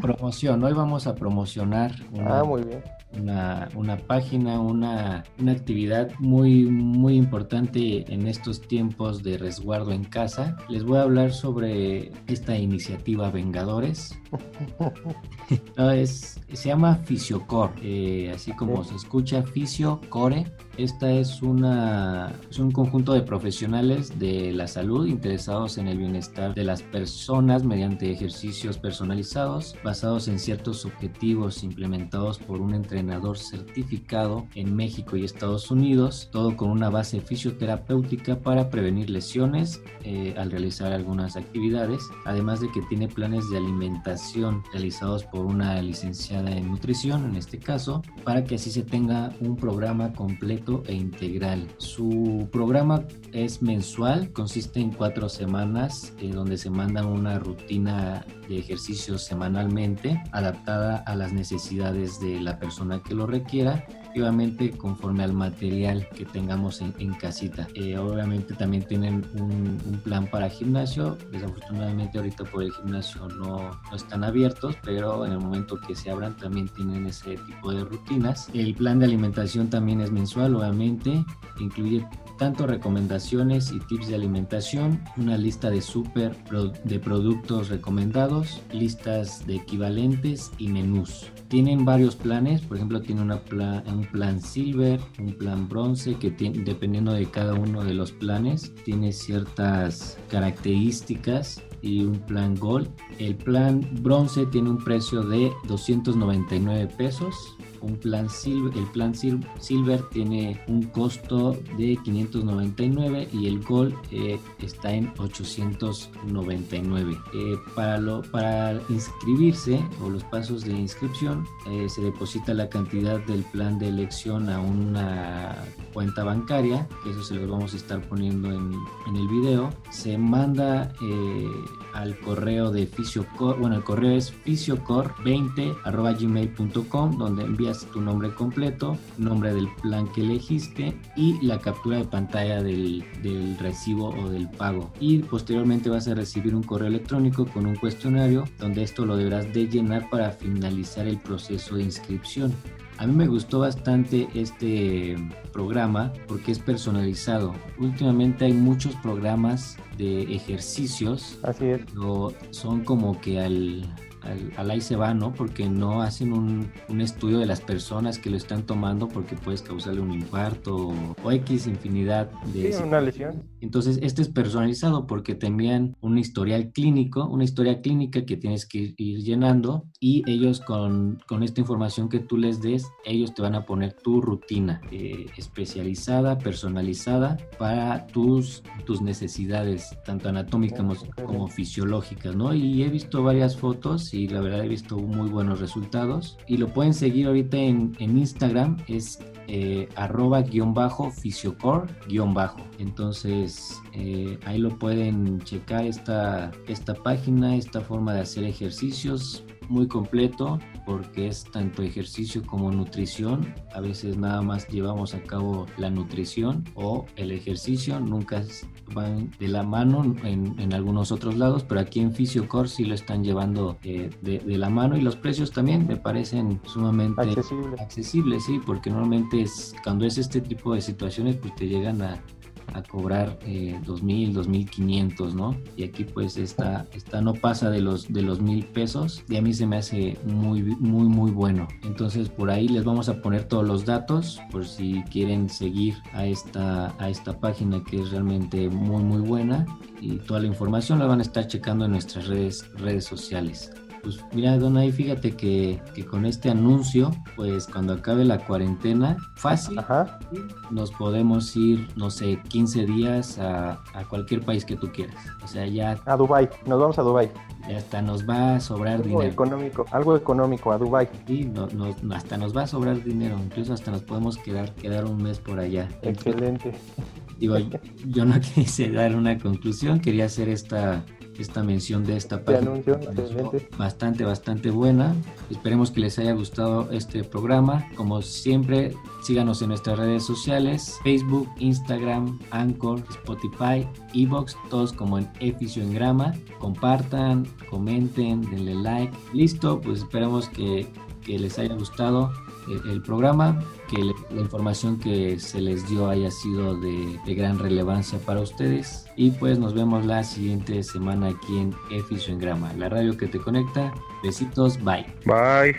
promoción. 0.00 0.62
Hoy 0.64 0.72
vamos 0.72 1.06
a 1.06 1.14
promocionar 1.14 1.92
una, 2.12 2.40
ah, 2.40 2.44
muy 2.44 2.62
bien. 2.62 2.82
una, 3.16 3.68
una 3.74 3.96
página, 3.96 4.60
una, 4.60 5.24
una 5.38 5.52
actividad 5.52 6.10
muy, 6.18 6.64
muy 6.64 7.16
importante 7.16 8.12
en 8.12 8.26
estos 8.26 8.60
tiempos 8.60 9.22
de 9.22 9.38
resguardo 9.38 9.92
en 9.92 10.04
casa. 10.04 10.56
Les 10.68 10.84
voy 10.84 10.98
a 10.98 11.02
hablar 11.02 11.32
sobre 11.32 12.12
esta 12.26 12.56
iniciativa 12.58 13.30
Vengadores. 13.30 14.18
no, 15.76 15.90
es, 15.90 16.40
se 16.52 16.68
llama 16.68 16.96
Fisiocor. 17.04 17.70
Eh, 17.82 18.23
así 18.28 18.52
como 18.52 18.82
se 18.84 18.94
escucha, 18.94 19.42
Fisio 19.42 20.00
Core. 20.08 20.46
Esta 20.76 21.12
es, 21.12 21.40
una, 21.40 22.32
es 22.50 22.58
un 22.58 22.72
conjunto 22.72 23.12
de 23.12 23.22
profesionales 23.22 24.18
de 24.18 24.52
la 24.52 24.66
salud 24.66 25.06
interesados 25.06 25.78
en 25.78 25.86
el 25.86 25.98
bienestar 25.98 26.52
de 26.52 26.64
las 26.64 26.82
personas 26.82 27.62
mediante 27.62 28.10
ejercicios 28.10 28.76
personalizados 28.78 29.76
basados 29.84 30.26
en 30.26 30.40
ciertos 30.40 30.84
objetivos 30.84 31.62
implementados 31.62 32.38
por 32.38 32.60
un 32.60 32.74
entrenador 32.74 33.38
certificado 33.38 34.46
en 34.56 34.74
México 34.74 35.16
y 35.16 35.24
Estados 35.24 35.70
Unidos, 35.70 36.28
todo 36.32 36.56
con 36.56 36.70
una 36.70 36.90
base 36.90 37.20
fisioterapéutica 37.20 38.40
para 38.40 38.68
prevenir 38.68 39.10
lesiones 39.10 39.80
eh, 40.02 40.34
al 40.36 40.50
realizar 40.50 40.92
algunas 40.92 41.36
actividades, 41.36 42.02
además 42.24 42.60
de 42.60 42.72
que 42.72 42.82
tiene 42.88 43.06
planes 43.06 43.48
de 43.48 43.58
alimentación 43.58 44.64
realizados 44.72 45.22
por 45.22 45.44
una 45.46 45.80
licenciada 45.82 46.50
en 46.50 46.68
nutrición 46.68 47.26
en 47.26 47.36
este 47.36 47.58
caso, 47.58 48.02
para 48.24 48.42
que 48.42 48.56
así 48.56 48.72
se 48.72 48.82
tenga 48.82 49.32
un 49.40 49.54
programa 49.54 50.12
completo 50.12 50.63
e 50.86 50.94
integral. 50.94 51.68
Su 51.76 52.48
programa 52.50 53.04
es 53.34 53.60
mensual, 53.60 54.32
consiste 54.32 54.80
en 54.80 54.92
cuatro 54.92 55.28
semanas 55.28 56.14
eh, 56.20 56.30
donde 56.30 56.56
se 56.56 56.70
manda 56.70 57.04
una 57.04 57.38
rutina 57.38 58.24
de 58.48 58.58
ejercicios 58.58 59.24
semanalmente 59.24 60.22
adaptada 60.32 60.98
a 60.98 61.16
las 61.16 61.32
necesidades 61.32 62.20
de 62.20 62.40
la 62.40 62.58
persona 62.58 63.02
que 63.02 63.14
lo 63.14 63.26
requiera 63.26 63.84
obviamente 64.20 64.70
conforme 64.70 65.24
al 65.24 65.32
material 65.32 66.08
que 66.14 66.24
tengamos 66.24 66.80
en, 66.80 67.14
casita. 67.14 67.66
Eh, 67.74 67.96
obviamente 67.98 68.54
también 68.54 68.84
tienen 68.84 69.26
un, 69.38 69.78
un, 69.86 70.00
plan 70.02 70.26
para 70.26 70.48
gimnasio. 70.48 71.16
Desafortunadamente 71.30 72.18
ahorita 72.18 72.44
por 72.44 72.62
el 72.62 72.72
gimnasio 72.72 73.28
no, 73.28 73.70
no, 73.90 73.96
están 73.96 74.24
abiertos, 74.24 74.76
pero 74.82 75.24
en 75.26 75.32
el 75.32 75.38
momento 75.38 75.78
que 75.80 75.94
se 75.94 76.10
abran 76.10 76.36
también 76.36 76.68
tienen 76.68 77.06
ese 77.06 77.36
tipo 77.36 77.72
de 77.72 77.84
rutinas. 77.84 78.48
El 78.52 78.74
plan 78.74 78.98
de 78.98 79.06
alimentación 79.06 79.70
también 79.70 80.00
es 80.00 80.10
mensual, 80.10 80.54
obviamente. 80.56 81.24
Incluye 81.60 82.06
tanto 82.38 82.66
recomendaciones 82.66 83.72
y 83.72 83.78
tips 83.80 84.08
de 84.08 84.14
alimentación, 84.14 85.02
una 85.16 85.36
lista 85.36 85.70
de 85.70 85.80
super 85.80 86.36
de 86.84 86.98
productos 86.98 87.68
recomendados, 87.68 88.62
listas 88.72 89.46
de 89.46 89.56
equivalentes 89.56 90.50
y 90.58 90.68
menús. 90.68 91.30
Tienen 91.48 91.84
varios 91.84 92.16
planes, 92.16 92.62
por 92.62 92.76
ejemplo, 92.76 93.00
tiene 93.00 93.22
un 93.22 94.08
plan 94.10 94.40
silver, 94.40 95.00
un 95.18 95.34
plan 95.34 95.68
bronce, 95.68 96.16
que 96.16 96.30
dependiendo 96.30 97.12
de 97.12 97.26
cada 97.26 97.54
uno 97.54 97.84
de 97.84 97.94
los 97.94 98.12
planes, 98.12 98.72
tiene 98.84 99.12
ciertas 99.12 100.18
características 100.28 101.62
y 101.82 102.04
un 102.04 102.18
plan 102.18 102.56
gold. 102.56 102.88
El 103.18 103.36
plan 103.36 103.86
bronce 104.00 104.46
tiene 104.46 104.70
un 104.70 104.82
precio 104.82 105.22
de 105.22 105.52
299 105.68 106.88
pesos 106.96 107.56
un 107.84 107.96
plan 107.96 108.28
silver, 108.28 108.76
el 108.76 108.86
plan 108.88 109.14
silver 109.14 110.02
tiene 110.10 110.60
un 110.68 110.84
costo 110.84 111.56
de 111.76 111.98
599 112.02 113.28
y 113.32 113.46
el 113.46 113.62
gold 113.62 113.94
eh, 114.10 114.38
está 114.60 114.92
en 114.92 115.12
899. 115.18 117.16
Eh, 117.34 117.56
para, 117.74 117.98
lo, 117.98 118.22
para 118.22 118.80
inscribirse 118.88 119.84
o 120.02 120.08
los 120.08 120.24
pasos 120.24 120.64
de 120.64 120.72
inscripción 120.72 121.44
eh, 121.70 121.88
se 121.88 122.02
deposita 122.02 122.54
la 122.54 122.68
cantidad 122.68 123.20
del 123.20 123.42
plan 123.44 123.78
de 123.78 123.88
elección 123.88 124.48
a 124.50 124.60
una 124.60 125.56
cuenta 125.92 126.24
bancaria, 126.24 126.88
que 127.02 127.10
eso 127.10 127.22
se 127.22 127.34
los 127.34 127.48
vamos 127.48 127.74
a 127.74 127.76
estar 127.76 128.00
poniendo 128.08 128.50
en, 128.50 128.72
en 129.06 129.16
el 129.16 129.28
video. 129.28 129.70
Se 129.90 130.18
manda 130.18 130.92
eh, 131.02 131.48
al 131.94 132.18
correo 132.20 132.70
de 132.70 132.86
Fisiocor, 132.86 133.58
bueno 133.58 133.76
el 133.76 133.84
correo 133.84 134.16
es 134.16 134.32
fisiocor20 134.44 136.18
gmail.com 136.18 137.18
donde 137.18 137.44
envías 137.44 137.73
tu 137.80 138.00
nombre 138.00 138.32
completo, 138.34 138.96
nombre 139.18 139.52
del 139.52 139.68
plan 139.82 140.06
que 140.12 140.22
elegiste 140.22 140.96
y 141.16 141.44
la 141.44 141.58
captura 141.58 141.98
de 141.98 142.04
pantalla 142.04 142.62
del, 142.62 143.04
del 143.22 143.58
recibo 143.58 144.08
o 144.08 144.28
del 144.28 144.48
pago. 144.48 144.92
Y 145.00 145.18
posteriormente 145.18 145.90
vas 145.90 146.08
a 146.08 146.14
recibir 146.14 146.54
un 146.54 146.62
correo 146.62 146.88
electrónico 146.88 147.46
con 147.46 147.66
un 147.66 147.76
cuestionario 147.76 148.44
donde 148.58 148.82
esto 148.82 149.04
lo 149.04 149.16
deberás 149.16 149.52
de 149.52 149.68
llenar 149.68 150.08
para 150.10 150.30
finalizar 150.30 151.06
el 151.06 151.18
proceso 151.18 151.76
de 151.76 151.84
inscripción. 151.84 152.52
A 152.98 153.06
mí 153.06 153.12
me 153.12 153.26
gustó 153.26 153.58
bastante 153.58 154.28
este 154.34 155.16
programa 155.52 156.12
porque 156.28 156.52
es 156.52 156.60
personalizado. 156.60 157.52
Últimamente 157.78 158.44
hay 158.44 158.52
muchos 158.52 158.94
programas 158.96 159.76
de 159.98 160.22
ejercicios. 160.34 161.38
Así 161.42 161.66
es. 161.66 161.80
son 162.50 162.84
como 162.84 163.20
que 163.20 163.40
al, 163.40 163.82
al, 164.56 164.70
ahí 164.70 164.80
se 164.80 164.96
va, 164.96 165.14
¿no? 165.14 165.32
Porque 165.32 165.68
no 165.68 166.02
hacen 166.02 166.32
un, 166.32 166.70
un, 166.88 167.00
estudio 167.00 167.38
de 167.38 167.46
las 167.46 167.60
personas 167.60 168.18
que 168.18 168.30
lo 168.30 168.36
están 168.36 168.64
tomando 168.64 169.08
porque 169.08 169.36
puedes 169.36 169.62
causarle 169.62 170.00
un 170.00 170.12
infarto 170.12 170.92
o, 171.22 171.32
X 171.32 171.66
infinidad 171.66 172.30
de... 172.52 172.72
Sí, 172.72 172.82
una 172.82 173.00
lesión. 173.00 173.42
Entonces, 173.60 173.98
este 174.02 174.22
es 174.22 174.28
personalizado 174.28 175.06
porque 175.06 175.34
te 175.34 175.46
envían 175.46 175.96
un 176.00 176.18
historial 176.18 176.70
clínico, 176.72 177.26
una 177.26 177.44
historia 177.44 177.80
clínica 177.80 178.24
que 178.24 178.36
tienes 178.36 178.66
que 178.66 178.94
ir 178.96 179.18
llenando 179.22 179.86
y 180.00 180.22
ellos 180.30 180.60
con, 180.60 181.18
con 181.26 181.42
esta 181.42 181.60
información 181.60 182.08
que 182.08 182.20
tú 182.20 182.36
les 182.36 182.60
des, 182.60 182.86
ellos 183.04 183.34
te 183.34 183.42
van 183.42 183.54
a 183.54 183.64
poner 183.64 183.94
tu 183.94 184.20
rutina 184.20 184.80
eh, 184.90 185.26
especializada, 185.36 186.38
personalizada 186.38 187.36
para 187.58 188.06
tus, 188.06 188.62
tus 188.84 189.02
necesidades, 189.02 189.96
tanto 190.04 190.28
anatómicas 190.28 190.78
como, 190.78 190.94
como 191.26 191.48
fisiológicas, 191.48 192.36
¿no? 192.36 192.54
Y 192.54 192.82
he 192.82 192.88
visto 192.88 193.22
varias 193.22 193.56
fotos 193.56 194.13
y 194.14 194.28
la 194.28 194.40
verdad 194.40 194.64
he 194.64 194.68
visto 194.68 194.96
muy 194.96 195.28
buenos 195.28 195.60
resultados. 195.60 196.38
Y 196.46 196.56
lo 196.56 196.68
pueden 196.68 196.94
seguir 196.94 197.26
ahorita 197.26 197.56
en, 197.56 197.94
Instagram, 197.98 198.76
es 198.86 199.18
eh, 199.48 199.88
arroba 199.96 200.42
guion 200.42 200.72
bajo 200.72 201.10
fisiocor 201.10 201.88
guion 202.08 202.32
bajo. 202.32 202.60
Entonces 202.78 203.82
eh, 203.92 204.38
ahí 204.46 204.58
lo 204.58 204.78
pueden 204.78 205.40
checar 205.40 205.84
esta, 205.84 206.52
esta 206.68 206.94
página, 206.94 207.56
esta 207.56 207.80
forma 207.80 208.14
de 208.14 208.20
hacer 208.20 208.44
ejercicios 208.44 209.44
muy 209.68 209.88
completo 209.88 210.58
porque 210.86 211.28
es 211.28 211.44
tanto 211.44 211.82
ejercicio 211.82 212.42
como 212.42 212.70
nutrición. 212.70 213.54
A 213.74 213.80
veces 213.80 214.16
nada 214.16 214.42
más 214.42 214.68
llevamos 214.68 215.14
a 215.14 215.22
cabo 215.22 215.66
la 215.78 215.90
nutrición 215.90 216.64
o 216.74 217.06
el 217.16 217.32
ejercicio, 217.32 218.00
nunca 218.00 218.42
van 218.92 219.30
de 219.38 219.48
la 219.48 219.62
mano 219.62 220.14
en, 220.24 220.58
en 220.58 220.74
algunos 220.74 221.12
otros 221.12 221.36
lados, 221.36 221.64
pero 221.64 221.80
aquí 221.80 222.00
en 222.00 222.12
Fisiocore 222.12 222.68
sí 222.68 222.84
lo 222.84 222.94
están 222.94 223.24
llevando 223.24 223.78
eh, 223.82 224.10
de, 224.22 224.38
de, 224.38 224.58
la 224.58 224.70
mano 224.70 224.96
y 224.96 225.00
los 225.00 225.16
precios 225.16 225.50
también 225.50 225.86
me 225.86 225.96
parecen 225.96 226.60
sumamente 226.64 227.22
accesibles, 227.78 228.44
sí, 228.44 228.60
porque 228.64 228.90
normalmente 228.90 229.42
es, 229.42 229.74
cuando 229.82 230.04
es 230.06 230.18
este 230.18 230.40
tipo 230.40 230.74
de 230.74 230.80
situaciones 230.80 231.36
pues 231.36 231.54
te 231.54 231.66
llegan 231.66 232.02
a, 232.02 232.22
a 232.72 232.82
cobrar 232.82 233.38
eh, 233.42 233.78
2.000, 233.84 234.32
2.500, 234.34 235.34
¿no? 235.34 235.56
Y 235.76 235.84
aquí 235.84 236.04
pues 236.04 236.36
esta, 236.36 236.86
esta 236.92 237.20
no 237.20 237.34
pasa 237.34 237.70
de 237.70 237.80
los, 237.80 238.12
de 238.12 238.22
los 238.22 238.40
mil 238.40 238.64
pesos 238.66 239.22
y 239.28 239.36
a 239.36 239.42
mí 239.42 239.52
se 239.52 239.66
me 239.66 239.76
hace 239.76 240.18
muy, 240.24 240.62
muy, 240.62 241.06
muy 241.08 241.30
bueno. 241.30 241.68
Entonces 241.84 242.28
por 242.28 242.50
ahí 242.50 242.68
les 242.68 242.84
vamos 242.84 243.08
a 243.08 243.20
poner 243.20 243.44
todos 243.44 243.66
los 243.66 243.84
datos 243.84 244.40
por 244.50 244.66
si 244.66 245.02
quieren 245.04 245.48
seguir 245.48 245.94
a 246.12 246.26
esta, 246.26 246.94
a 246.98 247.08
esta 247.08 247.38
página 247.38 247.82
que 247.84 248.00
es 248.00 248.10
realmente 248.10 248.68
muy, 248.68 249.02
muy 249.02 249.20
buena 249.20 249.66
y 250.00 250.16
toda 250.18 250.40
la 250.40 250.46
información 250.46 250.98
la 250.98 251.06
van 251.06 251.20
a 251.20 251.22
estar 251.22 251.46
checando 251.46 251.84
en 251.84 251.92
nuestras 251.92 252.26
redes, 252.26 252.70
redes 252.76 253.04
sociales 253.04 253.70
pues 254.04 254.20
mira, 254.32 254.58
Donay, 254.58 254.92
fíjate 254.92 255.34
que, 255.34 255.80
que, 255.94 256.04
con 256.04 256.26
este 256.26 256.50
anuncio, 256.50 257.10
pues 257.34 257.66
cuando 257.66 257.94
acabe 257.94 258.24
la 258.24 258.38
cuarentena, 258.38 259.16
fácil, 259.34 259.80
nos 260.70 260.92
podemos 260.92 261.56
ir, 261.56 261.88
no 261.96 262.10
sé, 262.10 262.38
15 262.48 262.84
días 262.84 263.38
a, 263.38 263.82
a, 263.94 264.04
cualquier 264.08 264.42
país 264.42 264.64
que 264.64 264.76
tú 264.76 264.92
quieras. 264.92 265.16
O 265.42 265.48
sea, 265.48 265.66
ya... 265.66 265.98
A 266.04 266.16
Dubai, 266.16 266.48
nos 266.66 266.78
vamos 266.78 266.98
a 266.98 267.02
Dubai. 267.02 267.30
Ya 267.68 267.78
hasta 267.78 268.02
nos 268.02 268.28
va 268.28 268.56
a 268.56 268.60
sobrar 268.60 268.96
algo 268.96 269.06
dinero. 269.06 269.32
Económico, 269.32 269.86
algo 269.90 270.16
económico, 270.16 270.70
a 270.70 270.78
Dubai. 270.78 271.08
Sí, 271.26 271.44
no, 271.46 271.66
no, 271.68 272.14
hasta 272.14 272.36
nos 272.36 272.54
va 272.54 272.64
a 272.64 272.66
sobrar 272.66 273.02
dinero, 273.02 273.38
incluso 273.42 273.72
hasta 273.72 273.90
nos 273.90 274.02
podemos 274.02 274.36
quedar, 274.36 274.74
quedar 274.74 275.06
un 275.06 275.22
mes 275.22 275.38
por 275.38 275.58
allá. 275.58 275.88
Excelente. 276.02 276.72
Digo, 277.38 277.56
yo 278.06 278.24
no 278.26 278.38
quise 278.54 278.90
dar 278.90 279.16
una 279.16 279.38
conclusión, 279.38 280.00
quería 280.00 280.26
hacer 280.26 280.50
esta 280.50 281.04
esta 281.38 281.62
mención 281.62 282.04
de 282.04 282.16
esta 282.16 282.44
página. 282.44 282.72
Anuncio, 282.72 283.00
bastante, 283.76 284.24
bastante 284.24 284.70
buena. 284.70 285.14
Esperemos 285.50 285.90
que 285.90 286.00
les 286.00 286.18
haya 286.18 286.32
gustado 286.32 286.90
este 286.90 287.24
programa. 287.24 287.86
Como 287.96 288.22
siempre, 288.22 288.94
síganos 289.22 289.62
en 289.62 289.68
nuestras 289.68 289.98
redes 289.98 290.24
sociales, 290.24 290.98
Facebook, 291.02 291.48
Instagram, 291.58 292.38
Anchor, 292.50 293.02
Spotify, 293.10 293.86
Evox, 294.14 294.56
todos 294.70 294.92
como 294.92 295.18
en 295.18 295.28
Eficio 295.40 295.82
en 295.82 295.94
Grama. 295.94 296.34
Compartan, 296.58 297.46
comenten, 297.70 298.42
denle 298.50 298.74
like. 298.74 299.16
Listo, 299.32 299.80
pues 299.80 300.00
esperemos 300.00 300.48
que, 300.48 300.86
que 301.24 301.38
les 301.38 301.58
haya 301.58 301.74
gustado 301.74 302.32
el, 302.68 303.02
programa, 303.02 303.62
que 303.88 304.02
la 304.02 304.40
información 304.40 304.98
que 304.98 305.38
se 305.38 305.60
les 305.60 305.88
dio 305.88 306.08
haya 306.08 306.30
sido 306.30 306.76
de, 306.76 307.18
gran 307.34 307.58
relevancia 307.58 308.18
para 308.20 308.40
ustedes. 308.40 309.06
Y 309.16 309.30
pues 309.32 309.58
nos 309.58 309.74
vemos 309.74 310.06
la 310.06 310.24
siguiente 310.24 310.82
semana 310.82 311.28
aquí 311.28 311.58
en 311.58 311.74
Eficio 311.90 312.32
en 312.32 312.38
Grama, 312.38 312.72
la 312.74 312.88
radio 312.88 313.16
que 313.16 313.26
te 313.26 313.38
conecta. 313.38 313.92
Besitos, 314.22 314.82
bye. 314.82 315.06
Bye. 315.26 315.74